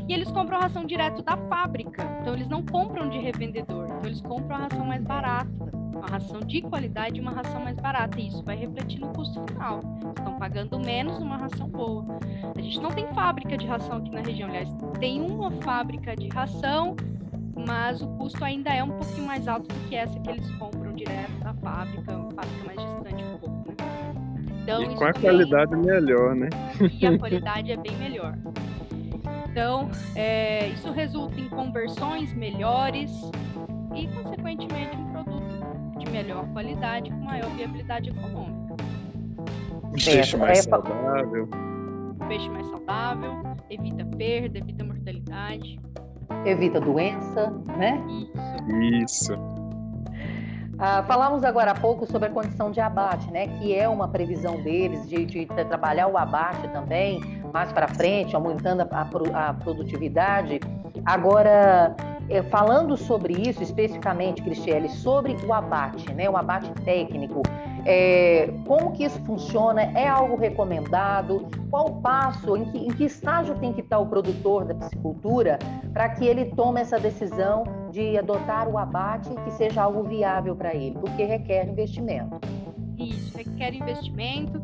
e 0.07 0.13
eles 0.13 0.29
compram 0.31 0.57
a 0.57 0.61
ração 0.61 0.85
direto 0.85 1.21
da 1.21 1.37
fábrica. 1.37 2.03
Então, 2.21 2.33
eles 2.33 2.47
não 2.47 2.63
compram 2.63 3.09
de 3.09 3.17
revendedor, 3.17 3.85
então, 3.85 4.01
eles 4.03 4.21
compram 4.21 4.57
a 4.57 4.59
ração 4.59 4.85
mais 4.85 5.03
barata, 5.03 5.49
uma 5.95 6.07
ração 6.07 6.39
de 6.41 6.61
qualidade 6.61 7.17
e 7.17 7.21
uma 7.21 7.31
ração 7.31 7.61
mais 7.61 7.77
barata, 7.77 8.19
e 8.19 8.27
isso 8.27 8.43
vai 8.43 8.55
refletir 8.55 8.99
no 8.99 9.09
custo 9.13 9.43
final. 9.47 9.79
Estão 10.17 10.37
pagando 10.37 10.79
menos 10.79 11.19
numa 11.19 11.37
ração 11.37 11.67
boa. 11.67 12.05
A 12.55 12.61
gente 12.61 12.79
não 12.79 12.89
tem 12.89 13.07
fábrica 13.13 13.57
de 13.57 13.65
ração 13.65 13.97
aqui 13.97 14.11
na 14.11 14.21
região, 14.21 14.49
aliás, 14.49 14.69
tem 14.99 15.21
uma 15.21 15.51
fábrica 15.51 16.15
de 16.15 16.27
ração 16.29 16.95
mas 17.65 18.01
o 18.01 18.07
custo 18.07 18.43
ainda 18.43 18.69
é 18.69 18.83
um 18.83 18.91
pouquinho 18.91 19.27
mais 19.27 19.47
alto 19.47 19.67
do 19.67 19.89
que 19.89 19.95
essa 19.95 20.17
que 20.19 20.29
eles 20.29 20.49
compram 20.51 20.88
direto 20.99 21.31
da 21.43 21.53
fábrica, 21.55 22.17
uma 22.17 22.31
fábrica 22.31 22.65
mais 22.65 22.77
distante 22.77 23.23
um 23.23 23.37
pouco, 23.37 23.69
né? 23.69 23.75
Então, 24.61 24.83
e 24.83 24.95
com 24.95 25.03
a 25.03 25.13
qualidade 25.13 25.75
melhor, 25.75 26.35
né? 26.35 26.49
E 26.99 27.05
a 27.05 27.17
qualidade 27.17 27.71
é 27.71 27.77
bem 27.77 27.95
melhor. 27.97 28.37
Então, 29.49 29.89
é, 30.15 30.67
isso 30.67 30.91
resulta 30.91 31.39
em 31.39 31.49
conversões 31.49 32.33
melhores 32.33 33.11
e, 33.95 34.07
consequentemente, 34.07 34.95
um 34.95 35.11
produto 35.11 35.97
de 35.97 36.11
melhor 36.11 36.45
qualidade 36.53 37.09
com 37.09 37.17
maior 37.17 37.49
viabilidade 37.55 38.09
econômica. 38.09 38.75
Um 39.83 39.91
peixe 39.91 40.37
mais 40.37 40.59
saudável. 40.59 41.49
peixe 42.27 42.49
mais 42.49 42.67
saudável, 42.67 43.41
evita 43.69 44.05
perda, 44.05 44.59
evita 44.59 44.83
mortalidade 44.83 45.79
evita 46.45 46.79
doença, 46.79 47.51
né? 47.77 48.01
Isso. 49.03 49.33
Ah, 50.81 51.03
falamos 51.03 51.43
agora 51.43 51.71
há 51.71 51.75
pouco 51.75 52.05
sobre 52.05 52.29
a 52.29 52.31
condição 52.31 52.71
de 52.71 52.79
abate, 52.79 53.29
né? 53.31 53.47
Que 53.47 53.75
é 53.75 53.89
uma 53.89 54.07
previsão 54.07 54.61
deles 54.63 55.09
de, 55.09 55.25
de 55.25 55.45
trabalhar 55.45 56.07
o 56.07 56.17
abate 56.17 56.65
também 56.69 57.19
mais 57.51 57.73
para 57.73 57.85
frente, 57.89 58.33
aumentando 58.33 58.87
a, 58.89 59.49
a, 59.49 59.53
produtividade. 59.55 60.61
Agora, 61.05 61.93
é, 62.29 62.41
falando 62.43 62.95
sobre 62.95 63.33
isso 63.33 63.61
especificamente, 63.61 64.41
Cristiane, 64.41 64.87
sobre 64.87 65.35
o 65.45 65.53
abate, 65.53 66.13
né? 66.13 66.29
O 66.29 66.37
abate 66.37 66.71
técnico. 66.85 67.41
É, 67.91 68.53
como 68.67 68.91
que 68.91 69.03
isso 69.03 69.19
funciona? 69.25 69.81
É 69.81 70.07
algo 70.07 70.35
recomendado? 70.35 71.47
Qual 71.71 71.95
passo? 71.95 72.55
Em 72.55 72.65
que, 72.65 72.77
em 72.77 72.89
que 72.89 73.05
estágio 73.05 73.55
tem 73.55 73.73
que 73.73 73.81
estar 73.81 73.97
o 73.97 74.05
produtor 74.05 74.63
da 74.63 74.75
piscicultura 74.75 75.57
para 75.91 76.07
que 76.09 76.23
ele 76.23 76.45
tome 76.45 76.81
essa 76.81 76.99
decisão 76.99 77.63
de 77.91 78.15
adotar 78.15 78.69
o 78.69 78.77
abate 78.77 79.29
que 79.43 79.51
seja 79.53 79.81
algo 79.81 80.03
viável 80.03 80.55
para 80.55 80.75
ele? 80.75 80.99
Porque 80.99 81.23
requer 81.23 81.67
investimento. 81.67 82.39
Isso. 82.95 83.35
requer 83.35 83.73
investimento. 83.73 84.61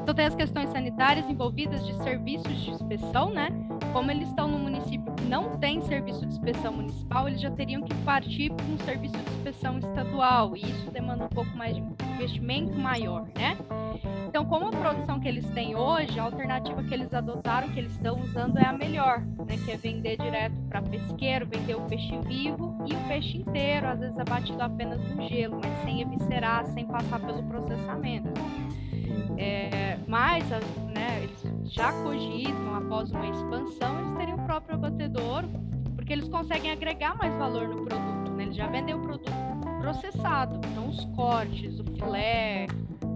Então 0.00 0.14
tem 0.14 0.26
as 0.26 0.36
questões 0.36 0.68
sanitárias 0.68 1.28
envolvidas 1.28 1.84
de 1.84 1.94
serviços 2.04 2.60
de 2.62 2.70
inspeção, 2.70 3.30
né? 3.30 3.48
Como 3.96 4.10
eles 4.10 4.28
estão 4.28 4.46
no 4.46 4.58
município 4.58 5.10
que 5.14 5.24
não 5.24 5.56
tem 5.56 5.80
serviço 5.80 6.20
de 6.20 6.26
inspeção 6.26 6.70
municipal, 6.70 7.26
eles 7.26 7.40
já 7.40 7.50
teriam 7.50 7.80
que 7.80 7.94
partir 8.04 8.52
para 8.52 8.66
um 8.66 8.76
serviço 8.80 9.16
de 9.16 9.30
inspeção 9.36 9.78
estadual, 9.78 10.54
e 10.54 10.60
isso 10.60 10.90
demanda 10.90 11.24
um 11.24 11.28
pouco 11.30 11.56
mais 11.56 11.74
de 11.74 11.82
investimento 12.12 12.78
maior, 12.78 13.26
né? 13.34 13.56
Então, 14.28 14.44
como 14.44 14.66
a 14.66 14.70
produção 14.70 15.18
que 15.18 15.26
eles 15.26 15.48
têm 15.52 15.74
hoje, 15.74 16.20
a 16.20 16.24
alternativa 16.24 16.82
que 16.82 16.92
eles 16.92 17.14
adotaram, 17.14 17.70
que 17.70 17.78
eles 17.78 17.92
estão 17.92 18.20
usando, 18.20 18.58
é 18.58 18.66
a 18.66 18.72
melhor, 18.74 19.20
né? 19.20 19.56
Que 19.64 19.70
é 19.70 19.78
vender 19.78 20.18
direto 20.18 20.60
para 20.68 20.82
pesqueiro, 20.82 21.46
vender 21.46 21.74
o 21.74 21.80
peixe 21.86 22.18
vivo 22.26 22.76
e 22.86 22.92
o 22.92 22.98
peixe 23.08 23.38
inteiro, 23.38 23.88
às 23.88 23.98
vezes 23.98 24.18
abatido 24.18 24.60
apenas 24.60 25.00
no 25.08 25.26
gelo, 25.26 25.58
mas 25.58 25.72
sem 25.84 26.02
eviscerar, 26.02 26.66
sem 26.66 26.84
passar 26.84 27.18
pelo 27.18 27.42
processamento. 27.44 28.28
É, 29.38 29.98
mas 30.06 30.44
né, 30.94 31.22
eles 31.22 31.45
já 31.76 31.92
cogitam, 32.02 32.74
após 32.74 33.10
uma 33.10 33.28
expansão, 33.28 34.00
eles 34.00 34.16
teriam 34.16 34.38
o 34.38 34.46
próprio 34.46 34.76
abatedouro, 34.76 35.46
porque 35.94 36.14
eles 36.14 36.26
conseguem 36.28 36.70
agregar 36.70 37.14
mais 37.18 37.34
valor 37.36 37.68
no 37.68 37.84
produto. 37.84 38.32
Né? 38.32 38.44
Eles 38.44 38.56
já 38.56 38.66
vendem 38.66 38.94
o 38.94 39.00
produto 39.00 39.30
processado, 39.80 40.58
então 40.72 40.88
os 40.88 41.04
cortes, 41.14 41.78
o 41.78 41.84
filé, 41.84 42.66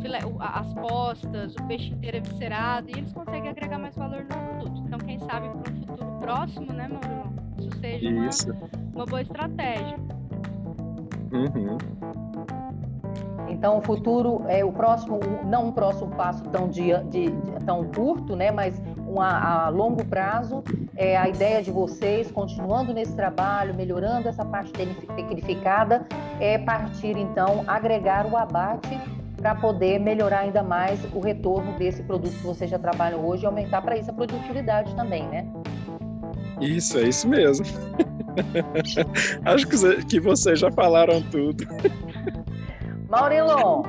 filé, 0.02 0.18
as 0.40 0.74
postas, 0.74 1.54
o 1.56 1.66
peixe 1.66 1.88
inteiro 1.88 2.18
eviscerado, 2.18 2.90
e 2.90 2.98
eles 2.98 3.12
conseguem 3.12 3.48
agregar 3.48 3.78
mais 3.78 3.96
valor 3.96 4.24
no 4.24 4.26
produto. 4.26 4.82
Então, 4.86 4.98
quem 4.98 5.18
sabe 5.20 5.48
para 5.48 5.72
um 5.72 5.86
futuro 5.86 6.18
próximo, 6.20 6.72
né, 6.72 6.86
Mauro? 6.86 7.32
Isso 7.58 7.78
seja 7.80 8.10
isso. 8.10 8.52
Uma, 8.52 8.68
uma 8.94 9.06
boa 9.06 9.22
estratégia. 9.22 9.96
Uhum. 11.32 11.78
Então, 13.50 13.78
o 13.78 13.82
futuro 13.82 14.44
é 14.48 14.64
o 14.64 14.72
próximo, 14.72 15.18
não 15.44 15.68
um 15.68 15.72
próximo 15.72 16.10
passo 16.10 16.44
tão, 16.44 16.68
dia, 16.68 17.04
de, 17.08 17.30
de, 17.30 17.64
tão 17.64 17.84
curto, 17.84 18.36
né, 18.36 18.50
mas 18.50 18.80
uma, 19.06 19.66
a 19.66 19.68
longo 19.68 20.04
prazo, 20.04 20.62
é 20.96 21.16
a 21.16 21.28
ideia 21.28 21.62
de 21.62 21.70
vocês, 21.70 22.30
continuando 22.30 22.94
nesse 22.94 23.14
trabalho, 23.14 23.74
melhorando 23.74 24.28
essa 24.28 24.44
parte 24.44 24.72
tecnificada, 24.72 26.06
é 26.38 26.58
partir, 26.58 27.16
então, 27.16 27.64
agregar 27.66 28.26
o 28.26 28.36
abate 28.36 28.98
para 29.36 29.54
poder 29.54 29.98
melhorar 29.98 30.40
ainda 30.40 30.62
mais 30.62 31.00
o 31.14 31.20
retorno 31.20 31.72
desse 31.78 32.02
produto 32.02 32.32
que 32.32 32.46
vocês 32.46 32.70
já 32.70 32.78
trabalham 32.78 33.26
hoje 33.26 33.44
e 33.44 33.46
aumentar 33.46 33.82
para 33.82 33.96
isso 33.96 34.10
a 34.10 34.12
produtividade 34.12 34.94
também, 34.94 35.26
né? 35.28 35.46
Isso, 36.60 36.98
é 36.98 37.08
isso 37.08 37.26
mesmo. 37.26 37.64
Acho 39.44 39.66
que 40.06 40.20
vocês 40.20 40.58
já 40.58 40.70
falaram 40.70 41.22
tudo. 41.22 41.64
Maurilon, 43.10 43.82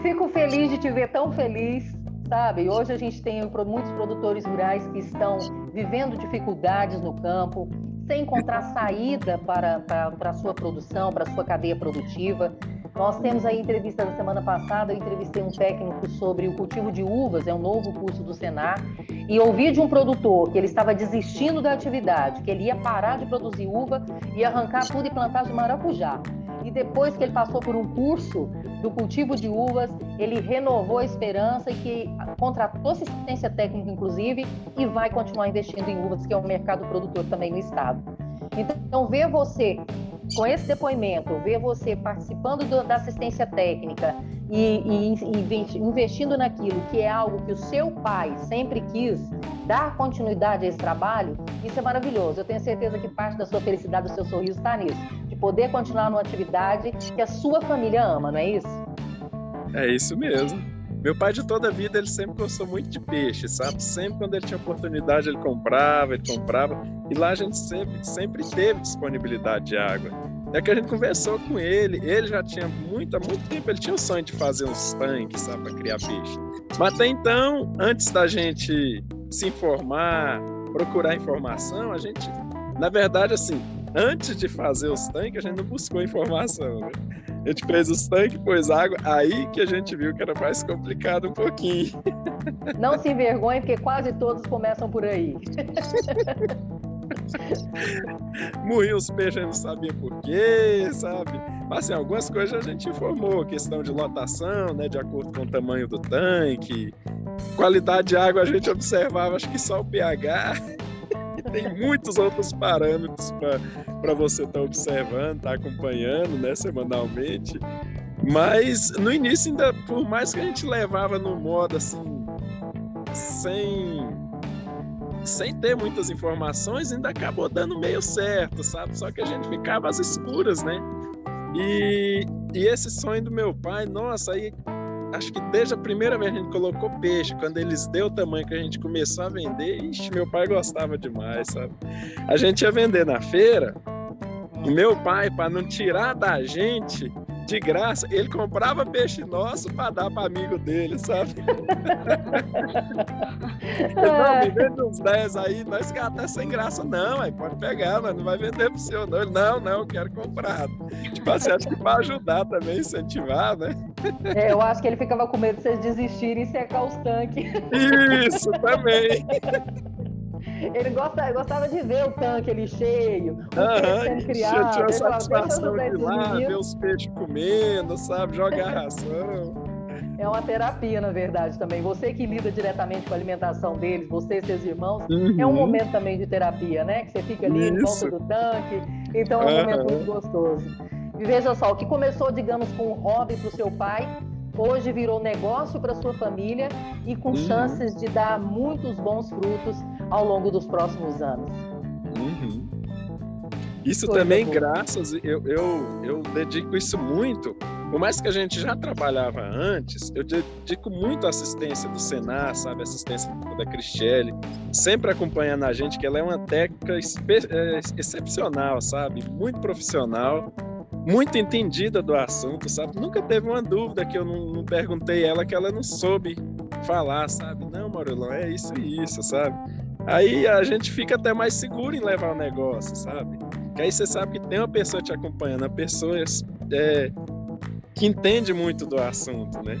fico 0.00 0.30
feliz 0.30 0.70
de 0.70 0.78
te 0.78 0.90
ver 0.90 1.12
tão 1.12 1.30
feliz, 1.30 1.94
sabe? 2.26 2.70
Hoje 2.70 2.90
a 2.90 2.96
gente 2.96 3.22
tem 3.22 3.42
muitos 3.66 3.92
produtores 3.92 4.46
rurais 4.46 4.86
que 4.88 5.00
estão 5.00 5.36
vivendo 5.74 6.16
dificuldades 6.16 6.98
no 7.02 7.12
campo, 7.20 7.68
sem 8.06 8.22
encontrar 8.22 8.62
saída 8.72 9.36
para, 9.36 9.80
para, 9.80 10.10
para 10.12 10.30
a 10.30 10.34
sua 10.34 10.54
produção, 10.54 11.12
para 11.12 11.24
a 11.24 11.34
sua 11.34 11.44
cadeia 11.44 11.76
produtiva. 11.76 12.56
Nós 12.94 13.18
temos 13.18 13.44
aí 13.44 13.60
entrevista 13.60 14.06
da 14.06 14.16
semana 14.16 14.40
passada, 14.40 14.94
eu 14.94 14.96
entrevistei 14.96 15.42
um 15.42 15.50
técnico 15.50 16.08
sobre 16.12 16.48
o 16.48 16.56
cultivo 16.56 16.90
de 16.90 17.02
uvas, 17.02 17.46
é 17.46 17.52
um 17.52 17.58
novo 17.58 17.92
curso 17.92 18.22
do 18.22 18.32
Senar, 18.32 18.82
e 19.28 19.38
ouvi 19.38 19.70
de 19.70 19.82
um 19.82 19.88
produtor 19.88 20.50
que 20.50 20.56
ele 20.56 20.66
estava 20.66 20.94
desistindo 20.94 21.60
da 21.60 21.74
atividade, 21.74 22.40
que 22.40 22.50
ele 22.50 22.64
ia 22.64 22.76
parar 22.76 23.18
de 23.18 23.26
produzir 23.26 23.66
uva 23.66 24.02
e 24.34 24.42
arrancar 24.42 24.86
tudo 24.86 25.06
e 25.06 25.10
plantar 25.10 25.44
de 25.44 25.52
maracujá. 25.52 26.22
E 26.64 26.70
depois 26.70 27.16
que 27.16 27.24
ele 27.24 27.32
passou 27.32 27.60
por 27.60 27.76
um 27.76 27.84
curso 27.94 28.48
do 28.80 28.90
cultivo 28.90 29.36
de 29.36 29.48
uvas, 29.48 29.90
ele 30.18 30.40
renovou 30.40 30.98
a 30.98 31.04
esperança 31.04 31.70
e 31.70 31.74
que 31.74 32.10
contratou 32.38 32.92
assistência 32.92 33.50
técnica, 33.50 33.90
inclusive, 33.90 34.46
e 34.76 34.86
vai 34.86 35.10
continuar 35.10 35.48
investindo 35.48 35.88
em 35.88 36.02
uvas, 36.02 36.26
que 36.26 36.32
é 36.32 36.36
um 36.36 36.46
mercado 36.46 36.86
produtor 36.88 37.24
também 37.26 37.50
no 37.50 37.58
estado. 37.58 38.02
Então, 38.56 39.06
ver 39.08 39.28
você 39.28 39.78
com 40.34 40.46
esse 40.46 40.66
depoimento, 40.66 41.38
ver 41.40 41.58
você 41.58 41.94
participando 41.94 42.64
do, 42.64 42.82
da 42.82 42.96
assistência 42.96 43.46
técnica 43.46 44.14
e, 44.50 44.82
e, 44.84 45.14
e, 45.14 45.78
investindo 45.78 46.36
naquilo 46.38 46.80
que 46.90 47.00
é 47.00 47.10
algo 47.10 47.44
que 47.44 47.52
o 47.52 47.56
seu 47.56 47.90
pai 47.90 48.34
sempre 48.38 48.80
quis 48.92 49.20
dar 49.66 49.96
continuidade 49.96 50.64
a 50.64 50.68
esse 50.68 50.78
trabalho, 50.78 51.36
isso 51.62 51.78
é 51.78 51.82
maravilhoso. 51.82 52.40
Eu 52.40 52.44
tenho 52.44 52.60
certeza 52.60 52.98
que 52.98 53.08
parte 53.08 53.36
da 53.36 53.46
sua 53.46 53.60
felicidade, 53.60 54.08
do 54.08 54.14
seu 54.14 54.24
sorriso 54.24 54.58
está 54.58 54.76
nisso, 54.76 54.98
de 55.34 55.40
poder 55.40 55.70
continuar 55.70 56.10
numa 56.10 56.20
atividade 56.20 56.92
que 56.92 57.20
a 57.20 57.26
sua 57.26 57.60
família 57.60 58.04
ama, 58.04 58.30
não 58.30 58.38
é 58.38 58.50
isso? 58.50 58.86
É 59.74 59.86
isso 59.88 60.16
mesmo. 60.16 60.62
Meu 61.02 61.14
pai 61.14 61.32
de 61.32 61.46
toda 61.46 61.68
a 61.68 61.70
vida, 61.70 61.98
ele 61.98 62.06
sempre 62.06 62.34
gostou 62.34 62.66
muito 62.66 62.88
de 62.88 62.98
peixe, 62.98 63.46
sabe? 63.46 63.82
Sempre 63.82 64.18
quando 64.18 64.34
ele 64.34 64.46
tinha 64.46 64.56
oportunidade, 64.56 65.28
ele 65.28 65.36
comprava, 65.36 66.14
ele 66.14 66.22
comprava. 66.26 66.82
E 67.10 67.14
lá 67.14 67.30
a 67.30 67.34
gente 67.34 67.58
sempre, 67.58 68.02
sempre 68.02 68.42
teve 68.48 68.80
disponibilidade 68.80 69.66
de 69.66 69.76
água. 69.76 70.10
É 70.54 70.62
que 70.62 70.70
a 70.70 70.74
gente 70.76 70.88
conversou 70.88 71.38
com 71.40 71.58
ele, 71.58 71.98
ele 72.08 72.28
já 72.28 72.42
tinha 72.42 72.68
muito, 72.68 73.16
há 73.16 73.20
muito 73.20 73.46
tempo, 73.48 73.70
ele 73.70 73.78
tinha 73.78 73.94
o 73.94 73.98
sonho 73.98 74.22
de 74.22 74.32
fazer 74.32 74.64
uns 74.64 74.94
tanques, 74.94 75.42
sabe, 75.42 75.64
para 75.64 75.74
criar 75.74 75.98
peixe. 75.98 76.38
Mas 76.78 76.94
até 76.94 77.06
então, 77.08 77.72
antes 77.78 78.10
da 78.10 78.26
gente 78.28 79.04
se 79.30 79.48
informar, 79.48 80.40
procurar 80.72 81.16
informação, 81.16 81.92
a 81.92 81.98
gente, 81.98 82.30
na 82.78 82.88
verdade, 82.88 83.34
assim, 83.34 83.60
antes 83.94 84.36
de 84.36 84.48
fazer 84.48 84.88
os 84.88 85.06
tanques, 85.08 85.44
a 85.44 85.48
gente 85.48 85.58
não 85.58 85.64
buscou 85.64 86.02
informação. 86.02 86.80
Né? 86.80 86.90
A 87.44 87.48
gente 87.48 87.64
fez 87.66 87.88
os 87.88 88.08
tanques, 88.08 88.38
pôs 88.38 88.70
água, 88.70 88.96
aí 89.04 89.46
que 89.48 89.60
a 89.60 89.66
gente 89.66 89.94
viu 89.94 90.14
que 90.14 90.22
era 90.22 90.34
mais 90.38 90.62
complicado 90.62 91.28
um 91.28 91.32
pouquinho. 91.32 91.92
Não 92.78 92.98
se 92.98 93.10
envergonhe, 93.10 93.60
porque 93.60 93.76
quase 93.76 94.12
todos 94.14 94.44
começam 94.46 94.90
por 94.90 95.04
aí. 95.04 95.36
Morriam 98.64 98.96
os 98.96 99.10
peixes, 99.10 99.36
a 99.36 99.40
gente 99.40 99.46
não 99.46 99.52
sabia 99.52 99.92
por 99.94 100.20
quê, 100.22 100.88
sabe? 100.92 101.32
Mas 101.68 101.84
assim, 101.84 101.92
algumas 101.92 102.30
coisas 102.30 102.54
a 102.54 102.62
gente 102.62 102.88
informou, 102.88 103.44
questão 103.44 103.82
de 103.82 103.90
lotação, 103.90 104.72
né, 104.74 104.88
de 104.88 104.98
acordo 104.98 105.30
com 105.32 105.42
o 105.44 105.46
tamanho 105.46 105.86
do 105.86 105.98
tanque, 105.98 106.94
qualidade 107.56 108.08
de 108.08 108.16
água 108.16 108.42
a 108.42 108.44
gente 108.46 108.70
observava, 108.70 109.36
acho 109.36 109.50
que 109.50 109.58
só 109.58 109.80
o 109.80 109.84
pH 109.84 110.54
tem 111.50 111.74
muitos 111.74 112.18
outros 112.18 112.52
parâmetros 112.52 113.32
para 114.00 114.14
você 114.14 114.42
estar 114.42 114.60
tá 114.60 114.62
observando, 114.62 115.36
estar 115.36 115.50
tá 115.50 115.54
acompanhando, 115.54 116.38
né, 116.38 116.54
semanalmente. 116.54 117.58
Mas 118.30 118.90
no 118.92 119.12
início, 119.12 119.50
ainda, 119.50 119.72
por 119.86 120.08
mais 120.08 120.32
que 120.32 120.40
a 120.40 120.44
gente 120.44 120.66
levava 120.66 121.18
no 121.18 121.36
modo 121.36 121.76
assim, 121.76 122.02
sem, 123.12 124.08
sem 125.24 125.54
ter 125.56 125.76
muitas 125.76 126.10
informações, 126.10 126.90
ainda 126.92 127.10
acabou 127.10 127.48
dando 127.48 127.78
meio 127.78 128.00
certo, 128.00 128.62
sabe? 128.62 128.96
Só 128.96 129.10
que 129.10 129.20
a 129.20 129.26
gente 129.26 129.48
ficava 129.48 129.88
às 129.88 129.98
escuras, 129.98 130.62
né? 130.62 130.80
E, 131.54 132.26
e 132.54 132.66
esse 132.66 132.90
sonho 132.90 133.22
do 133.22 133.30
meu 133.30 133.54
pai, 133.54 133.86
nossa, 133.86 134.32
aí 134.32 134.52
acho 135.14 135.32
que 135.32 135.40
desde 135.52 135.74
a 135.74 135.76
primeira 135.76 136.18
vez 136.18 136.32
a 136.32 136.36
gente 136.36 136.50
colocou 136.50 136.90
peixe, 137.00 137.34
quando 137.36 137.58
eles 137.58 137.86
deu 137.88 138.06
o 138.06 138.10
tamanho 138.10 138.46
que 138.46 138.54
a 138.54 138.58
gente 138.58 138.78
começou 138.78 139.24
a 139.24 139.28
vender, 139.28 139.82
ixi, 139.82 140.10
meu 140.12 140.28
pai 140.30 140.46
gostava 140.46 140.98
demais, 140.98 141.46
sabe? 141.48 141.72
A 142.28 142.36
gente 142.36 142.62
ia 142.62 142.72
vender 142.72 143.06
na 143.06 143.20
feira, 143.20 143.74
e 144.64 144.70
meu 144.70 144.96
pai, 144.96 145.30
para 145.30 145.48
não 145.50 145.62
tirar 145.66 146.14
da 146.14 146.42
gente, 146.42 147.12
de 147.44 147.60
graça, 147.60 148.06
ele 148.10 148.28
comprava 148.28 148.84
peixe 148.86 149.24
nosso 149.24 149.72
para 149.72 149.90
dar 149.90 150.10
para 150.10 150.26
amigo 150.26 150.58
dele, 150.58 150.98
sabe? 150.98 151.34
não, 153.94 154.40
me 154.40 154.50
vende 154.50 154.82
uns 154.82 154.98
10 154.98 155.36
aí, 155.36 155.64
nós 155.64 155.92
que 155.92 155.98
até 155.98 156.26
sem 156.26 156.48
graça, 156.48 156.82
não, 156.82 157.20
aí 157.20 157.30
pode 157.32 157.56
pegar, 157.56 158.00
mas 158.00 158.16
não 158.16 158.24
vai 158.24 158.38
vender 158.38 158.70
pro 158.70 158.78
senhor, 158.78 159.06
não. 159.06 159.22
Ele, 159.22 159.30
não, 159.30 159.60
não, 159.60 159.80
eu 159.80 159.86
quero 159.86 160.10
comprar. 160.10 160.66
Tipo 161.12 161.30
assim, 161.30 161.50
acho 161.50 161.68
que 161.68 161.76
para 161.76 161.98
ajudar 161.98 162.44
também, 162.46 162.78
incentivar, 162.78 163.56
né? 163.56 163.74
É, 164.34 164.52
eu 164.52 164.60
acho 164.60 164.80
que 164.80 164.88
ele 164.88 164.96
ficava 164.96 165.26
com 165.26 165.36
medo 165.36 165.56
de 165.56 165.62
vocês 165.62 165.78
desistirem 165.80 166.42
e 166.42 166.46
secar 166.46 166.84
os 166.84 166.96
tanques. 166.98 167.52
Isso, 168.26 168.50
também. 168.52 169.24
Ele 170.74 170.90
gosta, 170.90 171.32
gostava 171.32 171.68
de 171.68 171.80
ver 171.82 172.04
o 172.06 172.12
tanque 172.12 172.50
ali 172.50 172.66
cheio, 172.68 173.38
o 173.56 173.60
Aham, 173.60 174.02
sendo 174.02 174.24
criado. 174.26 174.72
Tinha 174.72 174.86
a 174.86 174.92
satisfação 174.92 175.72
de 175.72 175.96
lá, 175.96 176.34
ver 176.34 176.56
os 176.56 176.74
peixes 176.74 177.10
comendo, 177.14 177.96
sabe? 177.96 178.36
Jogar 178.36 178.74
ração. 178.74 179.64
É 180.18 180.28
uma 180.28 180.42
terapia, 180.42 181.00
na 181.00 181.10
verdade, 181.10 181.58
também. 181.58 181.82
Você 181.82 182.12
que 182.14 182.24
lida 182.24 182.50
diretamente 182.50 183.06
com 183.06 183.14
a 183.14 183.16
alimentação 183.16 183.76
deles, 183.76 184.08
você 184.08 184.38
e 184.38 184.46
seus 184.46 184.64
irmãos, 184.64 185.04
uhum. 185.10 185.36
é 185.38 185.46
um 185.46 185.52
momento 185.52 185.90
também 185.90 186.16
de 186.16 186.26
terapia, 186.26 186.84
né? 186.84 187.04
Que 187.04 187.12
você 187.12 187.22
fica 187.22 187.46
ali 187.46 187.58
Isso. 187.58 187.74
em 187.74 188.10
volta 188.10 188.10
do 188.10 188.28
tanque. 188.28 188.82
Então 189.14 189.42
é 189.42 189.44
um 189.44 189.48
uhum. 189.48 189.60
momento 189.60 189.92
muito 189.92 190.06
gostoso. 190.06 190.94
E 191.18 191.24
veja 191.24 191.54
só, 191.54 191.72
o 191.72 191.76
que 191.76 191.86
começou, 191.86 192.30
digamos, 192.30 192.70
com 192.72 192.92
um 192.92 192.94
hobby 192.94 193.36
para 193.36 193.48
o 193.48 193.52
seu 193.52 193.70
pai, 193.70 194.06
hoje 194.56 194.92
virou 194.92 195.20
negócio 195.20 195.80
para 195.80 195.94
sua 195.94 196.12
família 196.14 196.68
e 197.06 197.16
com 197.16 197.30
uhum. 197.30 197.36
chances 197.36 197.94
de 197.94 198.06
dar 198.08 198.38
muitos 198.38 198.94
bons 198.98 199.28
frutos 199.28 199.76
ao 200.10 200.24
longo 200.24 200.50
dos 200.50 200.66
próximos 200.66 201.20
anos. 201.22 201.50
Uhum. 202.18 202.68
Isso 203.84 204.06
Coisa 204.06 204.22
também, 204.22 204.44
boa. 204.44 204.54
graças, 204.54 205.12
eu, 205.12 205.42
eu, 205.46 206.04
eu 206.04 206.22
dedico 206.34 206.76
isso 206.76 206.96
muito 206.96 207.54
por 207.94 208.00
mais 208.00 208.20
que 208.20 208.26
a 208.26 208.30
gente 208.32 208.60
já 208.60 208.74
trabalhava 208.74 209.40
antes, 209.40 210.10
eu 210.16 210.24
dedico 210.24 210.90
muito 210.90 211.26
à 211.26 211.30
assistência 211.30 211.88
do 211.88 212.00
Senar, 212.00 212.52
sabe, 212.56 212.82
assistência 212.82 213.32
da 213.56 213.64
Cristiele, 213.64 214.34
sempre 214.72 215.12
acompanhando 215.12 215.62
a 215.62 215.72
gente, 215.72 215.96
que 215.96 216.04
ela 216.04 216.18
é 216.18 216.22
uma 216.24 216.40
técnica 216.40 216.98
é, 216.98 217.80
excepcional, 217.96 218.80
sabe, 218.80 219.22
muito 219.30 219.60
profissional, 219.60 220.52
muito 221.06 221.38
entendida 221.38 222.02
do 222.02 222.16
assunto, 222.16 222.68
sabe, 222.68 222.98
nunca 222.98 223.22
teve 223.22 223.48
uma 223.48 223.62
dúvida 223.62 224.04
que 224.04 224.18
eu 224.18 224.24
não, 224.24 224.52
não 224.52 224.64
perguntei 224.64 225.22
ela 225.24 225.46
que 225.46 225.54
ela 225.54 225.70
não 225.70 225.84
soube 225.84 226.36
falar, 226.84 227.30
sabe, 227.30 227.64
não, 227.66 227.88
Maurilão, 227.88 228.32
é 228.32 228.50
isso 228.50 228.74
e 228.76 229.04
isso, 229.04 229.22
sabe, 229.22 229.56
aí 230.06 230.46
a 230.46 230.62
gente 230.62 230.90
fica 230.90 231.14
até 231.16 231.32
mais 231.32 231.54
seguro 231.54 231.94
em 231.94 232.00
levar 232.00 232.32
o 232.32 232.34
negócio, 232.34 232.94
sabe, 232.96 233.38
que 233.74 233.82
aí 233.82 233.90
você 233.90 234.06
sabe 234.06 234.38
que 234.38 234.48
tem 234.48 234.58
uma 234.58 234.68
pessoa 234.68 235.02
te 235.02 235.12
acompanhando, 235.12 235.64
a 235.64 235.68
pessoa 235.68 236.18
é, 236.18 237.10
que 237.94 238.06
entende 238.06 238.52
muito 238.52 238.86
do 238.86 239.00
assunto, 239.00 239.62
né? 239.62 239.76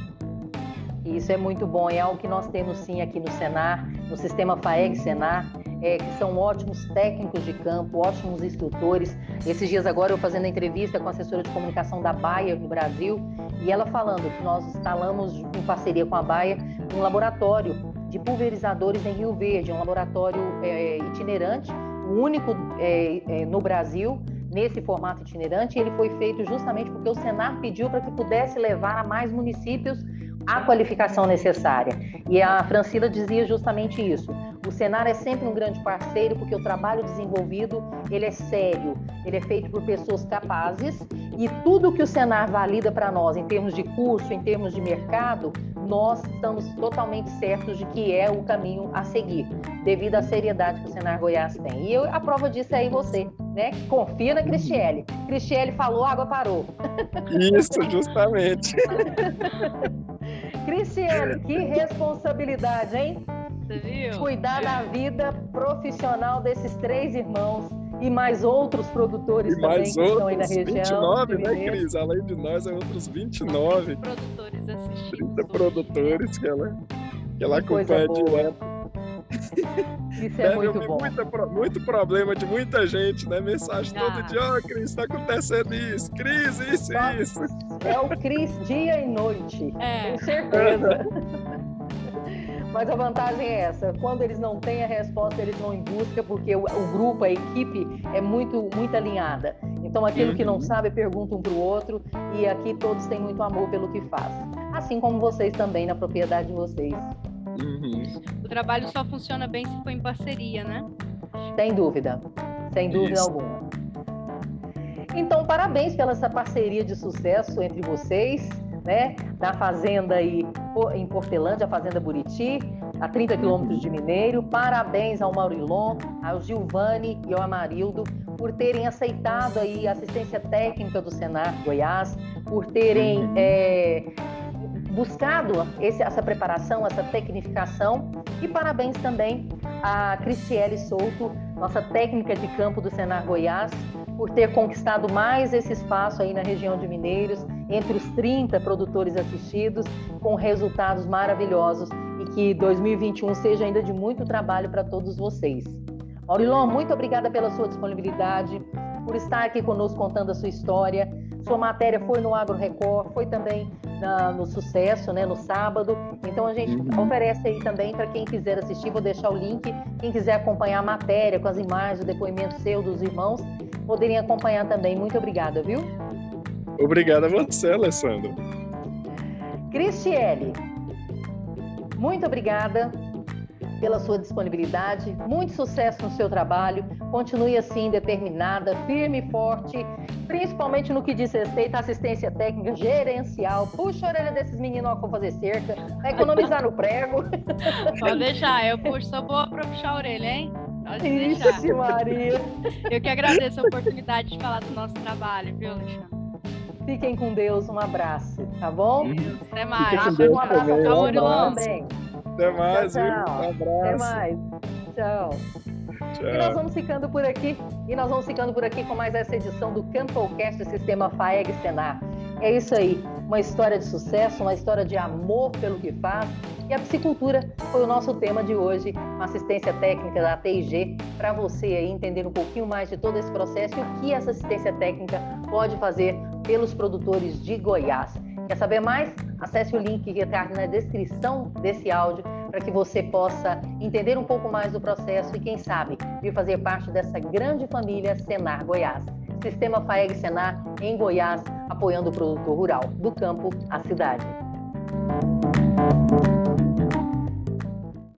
Isso 1.04 1.30
é 1.30 1.36
muito 1.36 1.66
bom, 1.66 1.90
é 1.90 2.00
algo 2.00 2.18
que 2.18 2.26
nós 2.26 2.46
temos 2.48 2.78
sim 2.78 3.02
aqui 3.02 3.20
no 3.20 3.30
Senar, 3.32 3.86
no 4.08 4.16
sistema 4.16 4.56
FAEG 4.56 4.96
Senar, 4.96 5.52
é, 5.82 5.98
que 5.98 6.18
são 6.18 6.38
ótimos 6.38 6.86
técnicos 6.94 7.44
de 7.44 7.52
campo, 7.52 7.98
ótimos 7.98 8.42
instrutores. 8.42 9.14
Esses 9.46 9.68
dias 9.68 9.84
agora 9.84 10.12
eu 10.12 10.18
fazendo 10.18 10.46
entrevista 10.46 10.98
com 10.98 11.06
a 11.06 11.10
assessora 11.10 11.42
de 11.42 11.50
comunicação 11.50 12.00
da 12.00 12.12
Baia 12.12 12.56
no 12.56 12.66
Brasil, 12.68 13.20
e 13.60 13.70
ela 13.70 13.84
falando 13.86 14.22
que 14.34 14.42
nós 14.42 14.64
instalamos 14.74 15.34
em 15.34 15.62
parceria 15.66 16.06
com 16.06 16.14
a 16.14 16.22
Baia 16.22 16.56
um 16.94 17.00
laboratório 17.00 17.93
de 18.14 18.18
pulverizadores 18.20 19.04
em 19.04 19.12
Rio 19.12 19.34
Verde, 19.34 19.72
um 19.72 19.78
laboratório 19.80 20.40
é, 20.62 20.98
itinerante, 20.98 21.68
o 22.08 22.22
único 22.22 22.56
é, 22.78 23.20
é 23.26 23.44
no 23.44 23.60
Brasil 23.60 24.22
nesse 24.52 24.80
formato 24.80 25.22
itinerante. 25.22 25.80
Ele 25.80 25.90
foi 25.96 26.08
feito 26.10 26.44
justamente 26.44 26.88
porque 26.92 27.08
o 27.08 27.14
Senar 27.16 27.60
pediu 27.60 27.90
para 27.90 28.00
que 28.00 28.12
pudesse 28.12 28.56
levar 28.56 29.00
a 29.00 29.02
mais 29.02 29.32
municípios 29.32 29.98
a 30.46 30.60
qualificação 30.60 31.26
necessária. 31.26 31.92
E 32.30 32.40
a 32.40 32.62
Francila 32.62 33.08
dizia 33.08 33.46
justamente 33.46 34.00
isso. 34.00 34.30
O 34.64 34.70
Senar 34.70 35.08
é 35.08 35.14
sempre 35.14 35.48
um 35.48 35.52
grande 35.52 35.82
parceiro 35.82 36.36
porque 36.36 36.54
o 36.54 36.62
trabalho 36.62 37.02
desenvolvido 37.02 37.82
ele 38.12 38.26
é 38.26 38.30
sério, 38.30 38.94
ele 39.26 39.38
é 39.38 39.40
feito 39.40 39.68
por 39.70 39.82
pessoas 39.82 40.24
capazes 40.26 41.04
e 41.36 41.48
tudo 41.64 41.90
que 41.90 42.02
o 42.02 42.06
Senar 42.06 42.48
valida 42.48 42.92
para 42.92 43.10
nós 43.10 43.36
em 43.36 43.44
termos 43.44 43.74
de 43.74 43.82
curso, 43.82 44.32
em 44.32 44.40
termos 44.40 44.72
de 44.72 44.80
mercado, 44.80 45.52
nós 45.84 46.22
estamos 46.24 46.68
totalmente 46.74 47.30
certos 47.32 47.78
de 47.78 47.84
que 47.86 48.14
é 48.14 48.30
o 48.30 48.42
caminho 48.42 48.90
a 48.92 49.04
seguir, 49.04 49.46
devido 49.84 50.16
à 50.16 50.22
seriedade 50.22 50.80
que 50.80 50.88
o 50.88 50.92
Senar 50.92 51.18
Goiás 51.18 51.56
tem. 51.58 51.86
E 51.86 51.92
eu, 51.92 52.04
a 52.04 52.20
prova 52.20 52.48
disso 52.48 52.74
é 52.74 52.78
aí 52.78 52.88
você, 52.88 53.28
né? 53.54 53.70
Confia 53.88 54.34
na 54.34 54.42
Cristiele. 54.42 55.04
Cristiele 55.26 55.72
falou, 55.72 56.04
água 56.04 56.26
parou. 56.26 56.64
Isso, 57.30 57.82
justamente. 57.90 58.74
Cristiele, 60.64 61.40
que 61.40 61.58
responsabilidade, 61.58 62.96
hein? 62.96 63.24
Você 63.66 63.78
viu? 63.78 64.18
Cuidar 64.18 64.62
da 64.62 64.82
vida 64.82 65.32
profissional 65.52 66.42
desses 66.42 66.74
três 66.76 67.14
irmãos 67.14 67.70
e 68.04 68.10
mais 68.10 68.44
outros 68.44 68.86
produtores 68.88 69.54
e 69.54 69.60
também 69.60 69.78
mais 69.78 69.94
que 69.94 70.00
outros, 70.00 70.12
estão 70.12 70.28
aí 70.28 70.36
na 70.36 70.44
região. 70.44 70.74
29, 70.74 71.38
né, 71.38 71.70
Cris? 71.70 71.94
Além 71.94 72.22
de 72.24 72.36
nós, 72.36 72.66
é 72.66 72.72
outros 72.72 73.08
29. 73.08 73.96
Produtores 73.96 74.68
assistindo. 74.68 75.34
30 75.34 75.44
produtores 75.48 76.38
que 76.38 76.46
ela, 76.46 76.76
que 77.38 77.44
ela 77.44 77.58
acompanha 77.58 78.08
direto. 78.08 78.74
Isso 80.22 80.40
é 80.40 80.54
muito 80.54 80.80
bom. 80.80 80.98
Muita, 81.00 81.24
muito 81.46 81.80
problema 81.84 82.34
de 82.34 82.44
muita 82.44 82.86
gente, 82.86 83.26
né? 83.28 83.40
Mensagem 83.40 83.96
ah. 83.96 84.00
todo 84.00 84.22
dia, 84.28 84.40
ó, 84.42 84.58
oh, 84.58 84.62
Cris, 84.62 84.90
está 84.90 85.04
acontecendo 85.04 85.74
isso, 85.74 86.10
Cris, 86.12 86.60
isso 86.60 86.92
e 86.92 87.22
isso. 87.22 87.40
É 87.84 87.98
o 87.98 88.08
Cris 88.10 88.66
dia 88.66 89.00
e 89.00 89.06
noite, 89.06 89.72
é. 89.80 90.02
tenho 90.02 90.18
certeza. 90.20 91.08
Mas 92.74 92.90
a 92.90 92.96
vantagem 92.96 93.46
é 93.46 93.60
essa: 93.60 93.94
quando 94.00 94.22
eles 94.22 94.40
não 94.40 94.58
têm 94.58 94.82
a 94.82 94.86
resposta, 94.88 95.40
eles 95.40 95.56
vão 95.58 95.72
em 95.72 95.80
busca, 95.80 96.24
porque 96.24 96.56
o, 96.56 96.64
o 96.64 96.92
grupo, 96.92 97.22
a 97.22 97.30
equipe 97.30 97.86
é 98.12 98.20
muito, 98.20 98.68
muito 98.74 98.96
alinhada. 98.96 99.56
Então, 99.84 100.04
aquilo 100.04 100.30
uhum. 100.30 100.36
que 100.36 100.44
não 100.44 100.54
uhum. 100.54 100.60
sabe, 100.60 100.90
pergunta 100.90 101.36
um 101.36 101.40
para 101.40 101.52
o 101.52 101.58
outro, 101.58 102.02
e 102.34 102.48
aqui 102.48 102.74
todos 102.74 103.06
têm 103.06 103.20
muito 103.20 103.40
amor 103.40 103.70
pelo 103.70 103.92
que 103.92 104.00
faz. 104.02 104.32
Assim 104.72 105.00
como 105.00 105.20
vocês 105.20 105.52
também 105.52 105.86
na 105.86 105.94
propriedade 105.94 106.48
de 106.48 106.54
vocês. 106.54 106.94
Uhum. 107.62 108.20
O 108.44 108.48
trabalho 108.48 108.88
só 108.88 109.04
funciona 109.04 109.46
bem 109.46 109.64
se 109.64 109.82
for 109.84 109.90
em 109.90 110.00
parceria, 110.00 110.64
né? 110.64 110.84
Sem 111.54 111.72
dúvida, 111.72 112.20
sem 112.72 112.90
dúvida 112.90 113.12
Isso. 113.12 113.30
alguma. 113.30 113.68
Então, 115.14 115.46
parabéns 115.46 115.94
pela 115.94 116.10
essa 116.10 116.28
parceria 116.28 116.82
de 116.82 116.96
sucesso 116.96 117.62
entre 117.62 117.80
vocês 117.82 118.48
né? 118.84 119.16
Na 119.40 119.54
fazenda 119.54 120.16
aí 120.16 120.46
em 120.94 121.06
Portelândia, 121.06 121.66
a 121.66 121.68
Fazenda 121.68 121.98
Buriti, 121.98 122.58
a 123.00 123.08
30 123.08 123.36
quilômetros 123.36 123.80
de 123.80 123.88
Mineiro. 123.88 124.42
Parabéns 124.42 125.22
ao 125.22 125.32
Maurilon, 125.32 125.96
ao 126.22 126.40
Gilvani 126.40 127.20
e 127.26 127.34
ao 127.34 127.42
Amarildo 127.42 128.04
por 128.36 128.52
terem 128.52 128.86
aceitado 128.86 129.58
aí 129.58 129.86
a 129.86 129.92
assistência 129.92 130.40
técnica 130.40 131.00
do 131.00 131.10
Senar 131.10 131.54
Goiás, 131.64 132.16
por 132.44 132.66
terem 132.66 133.30
é, 133.36 134.04
buscado 134.94 135.66
esse, 135.80 136.02
essa 136.02 136.22
preparação, 136.22 136.86
essa 136.86 137.02
tecnificação. 137.02 138.10
E 138.40 138.48
parabéns 138.48 138.96
também 138.98 139.48
a 139.82 140.16
Cristiele 140.18 140.78
Souto, 140.78 141.32
nossa 141.56 141.82
técnica 141.82 142.34
de 142.34 142.46
campo 142.56 142.80
do 142.80 142.90
Senar 142.90 143.24
Goiás, 143.26 143.72
por 144.16 144.30
ter 144.30 144.52
conquistado 144.52 145.12
mais 145.12 145.52
esse 145.52 145.72
espaço 145.72 146.22
aí 146.22 146.32
na 146.32 146.42
região 146.42 146.78
de 146.78 146.86
Mineiros, 146.86 147.44
entre 147.68 147.94
os 147.94 148.04
30 148.10 148.60
produtores 148.60 149.16
assistidos, 149.16 149.84
com 150.20 150.34
resultados 150.34 151.06
maravilhosos 151.06 151.88
e 152.20 152.24
que 152.32 152.54
2021 152.54 153.34
seja 153.34 153.64
ainda 153.64 153.82
de 153.82 153.92
muito 153.92 154.24
trabalho 154.24 154.70
para 154.70 154.84
todos 154.84 155.16
vocês. 155.16 155.64
Maurilon, 156.26 156.66
muito 156.66 156.92
obrigada 156.92 157.30
pela 157.30 157.50
sua 157.50 157.68
disponibilidade, 157.68 158.62
por 159.04 159.14
estar 159.16 159.44
aqui 159.44 159.62
conosco 159.62 159.98
contando 159.98 160.30
a 160.30 160.34
sua 160.34 160.48
história. 160.48 161.08
Sua 161.46 161.58
matéria 161.58 162.00
foi 162.00 162.20
no 162.20 162.34
Agro 162.34 162.56
Record, 162.56 163.12
foi 163.12 163.26
também 163.26 163.70
na, 164.00 164.32
no 164.32 164.46
Sucesso, 164.46 165.12
né, 165.12 165.26
no 165.26 165.36
sábado. 165.36 165.96
Então 166.26 166.46
a 166.46 166.54
gente 166.54 166.74
uhum. 166.74 167.02
oferece 167.02 167.46
aí 167.46 167.58
também 167.60 167.92
para 167.92 168.06
quem 168.06 168.24
quiser 168.24 168.58
assistir, 168.58 168.90
vou 168.90 169.02
deixar 169.02 169.30
o 169.30 169.36
link. 169.36 169.72
Quem 170.00 170.10
quiser 170.10 170.34
acompanhar 170.34 170.78
a 170.78 170.82
matéria 170.82 171.38
com 171.38 171.48
as 171.48 171.58
imagens, 171.58 172.00
o 172.00 172.04
depoimento 172.04 172.58
seu 172.60 172.82
dos 172.82 173.02
irmãos, 173.02 173.42
poderem 173.86 174.18
acompanhar 174.18 174.66
também. 174.66 174.96
Muito 174.96 175.18
obrigada, 175.18 175.62
viu? 175.62 175.80
Obrigada 176.78 177.26
a 177.26 177.28
você, 177.28 177.72
Alessandro. 177.72 178.34
Cristiele, 179.70 180.52
muito 181.96 182.24
obrigada 182.26 182.90
pela 183.84 184.00
sua 184.00 184.18
disponibilidade. 184.18 185.14
Muito 185.28 185.52
sucesso 185.52 186.02
no 186.02 186.10
seu 186.12 186.26
trabalho. 186.30 186.82
Continue 187.10 187.58
assim, 187.58 187.90
determinada, 187.90 188.74
firme 188.86 189.18
e 189.18 189.30
forte, 189.30 189.76
principalmente 190.26 190.90
no 190.90 191.02
que 191.02 191.12
diz 191.12 191.30
respeito 191.34 191.74
à 191.74 191.80
assistência 191.80 192.30
técnica 192.30 192.74
gerencial. 192.74 193.66
Puxa 193.66 194.06
a 194.06 194.08
orelha 194.08 194.32
desses 194.32 194.58
meninos 194.58 194.90
ó, 194.90 194.94
que 194.94 195.02
vão 195.02 195.10
fazer 195.10 195.32
cerca, 195.32 195.76
vai 196.00 196.12
economizar 196.12 196.62
no 196.62 196.72
prego. 196.72 197.24
Pode 198.00 198.18
deixar, 198.18 198.66
eu 198.66 198.78
puxo, 198.78 199.10
sou 199.10 199.20
boa 199.20 199.46
para 199.48 199.66
puxar 199.66 199.90
a 199.90 199.96
orelha, 199.96 200.28
hein? 200.28 200.52
Pode 200.86 201.06
Ixi, 201.06 201.72
Maria. 201.74 202.40
Eu 202.90 203.00
que 203.02 203.08
agradeço 203.10 203.60
a 203.60 203.64
oportunidade 203.64 204.30
de 204.30 204.38
falar 204.38 204.60
do 204.60 204.70
nosso 204.70 204.94
trabalho, 204.94 205.54
viu, 205.58 205.72
Alexandre? 205.72 206.06
Fiquem 206.86 207.16
com 207.16 207.34
Deus, 207.34 207.68
um 207.68 207.78
abraço, 207.78 208.46
tá 208.58 208.70
bom? 208.70 209.10
Até 209.50 209.66
mais. 209.66 210.18
Um 210.18 210.38
abraço 210.38 210.72
ao 210.88 211.12
também. 211.50 211.86
Até 212.34 212.50
mais, 212.50 212.92
tchau, 212.92 213.02
tchau. 213.02 213.34
Um 213.34 213.50
abraço. 213.50 213.80
Até 213.80 213.96
mais. 213.96 214.38
Tchau. 214.94 215.30
Tchau. 216.14 216.28
E 216.28 216.38
nós 216.38 216.54
vamos 216.54 216.74
ficando 216.74 217.08
por 217.08 217.24
aqui. 217.24 217.56
E 217.88 217.96
nós 217.96 218.08
vamos 218.08 218.26
ficando 218.26 218.52
por 218.52 218.64
aqui 218.64 218.84
com 218.84 218.94
mais 218.94 219.14
essa 219.14 219.36
edição 219.36 219.72
do 219.72 219.82
CampoCast 219.84 220.64
Sistema 220.64 221.10
FAEG 221.10 221.52
Senar. 221.62 222.00
É 222.40 222.50
isso 222.50 222.74
aí. 222.74 223.02
Uma 223.26 223.40
história 223.40 223.78
de 223.78 223.84
sucesso, 223.84 224.42
uma 224.42 224.52
história 224.52 224.84
de 224.84 224.96
amor 224.96 225.50
pelo 225.52 225.78
que 225.78 225.92
faz. 225.92 226.28
E 226.68 226.74
a 226.74 226.78
psicultura 226.78 227.40
foi 227.70 227.82
o 227.82 227.86
nosso 227.86 228.14
tema 228.14 228.42
de 228.42 228.54
hoje, 228.54 228.92
uma 229.16 229.26
assistência 229.26 229.72
técnica 229.74 230.22
da 230.22 230.36
TIG, 230.36 230.96
para 231.18 231.32
você 231.32 231.66
aí 231.66 231.90
entender 231.90 232.26
um 232.26 232.32
pouquinho 232.32 232.66
mais 232.66 232.88
de 232.88 232.96
todo 232.96 233.18
esse 233.18 233.30
processo 233.30 233.74
e 233.78 233.82
o 233.82 234.00
que 234.00 234.14
essa 234.14 234.30
assistência 234.30 234.72
técnica 234.74 235.20
pode 235.50 235.76
fazer 235.76 236.16
pelos 236.42 236.72
produtores 236.72 237.42
de 237.42 237.58
Goiás. 237.58 238.14
Quer 238.46 238.56
saber 238.56 238.80
mais? 238.80 239.14
Acesse 239.40 239.74
o 239.74 239.78
link 239.78 240.12
que 240.12 240.18
está 240.18 240.44
na 240.54 240.66
descrição 240.66 241.50
desse 241.60 241.90
áudio 241.90 242.24
para 242.50 242.60
que 242.60 242.70
você 242.70 243.02
possa 243.02 243.60
entender 243.80 244.16
um 244.18 244.24
pouco 244.24 244.50
mais 244.50 244.72
do 244.72 244.80
processo 244.80 245.34
e, 245.34 245.40
quem 245.40 245.58
sabe, 245.58 245.96
vir 246.20 246.32
fazer 246.32 246.58
parte 246.58 246.90
dessa 246.90 247.18
grande 247.18 247.66
família 247.66 248.14
Senar 248.16 248.64
Goiás. 248.64 249.04
Sistema 249.42 249.80
FAEG 249.80 250.14
Senar 250.14 250.62
em 250.80 250.96
Goiás, 250.96 251.42
apoiando 251.68 252.10
o 252.10 252.12
produtor 252.12 252.56
rural, 252.56 252.82
do 252.94 253.10
campo 253.12 253.50
à 253.70 253.80
cidade. 253.80 254.43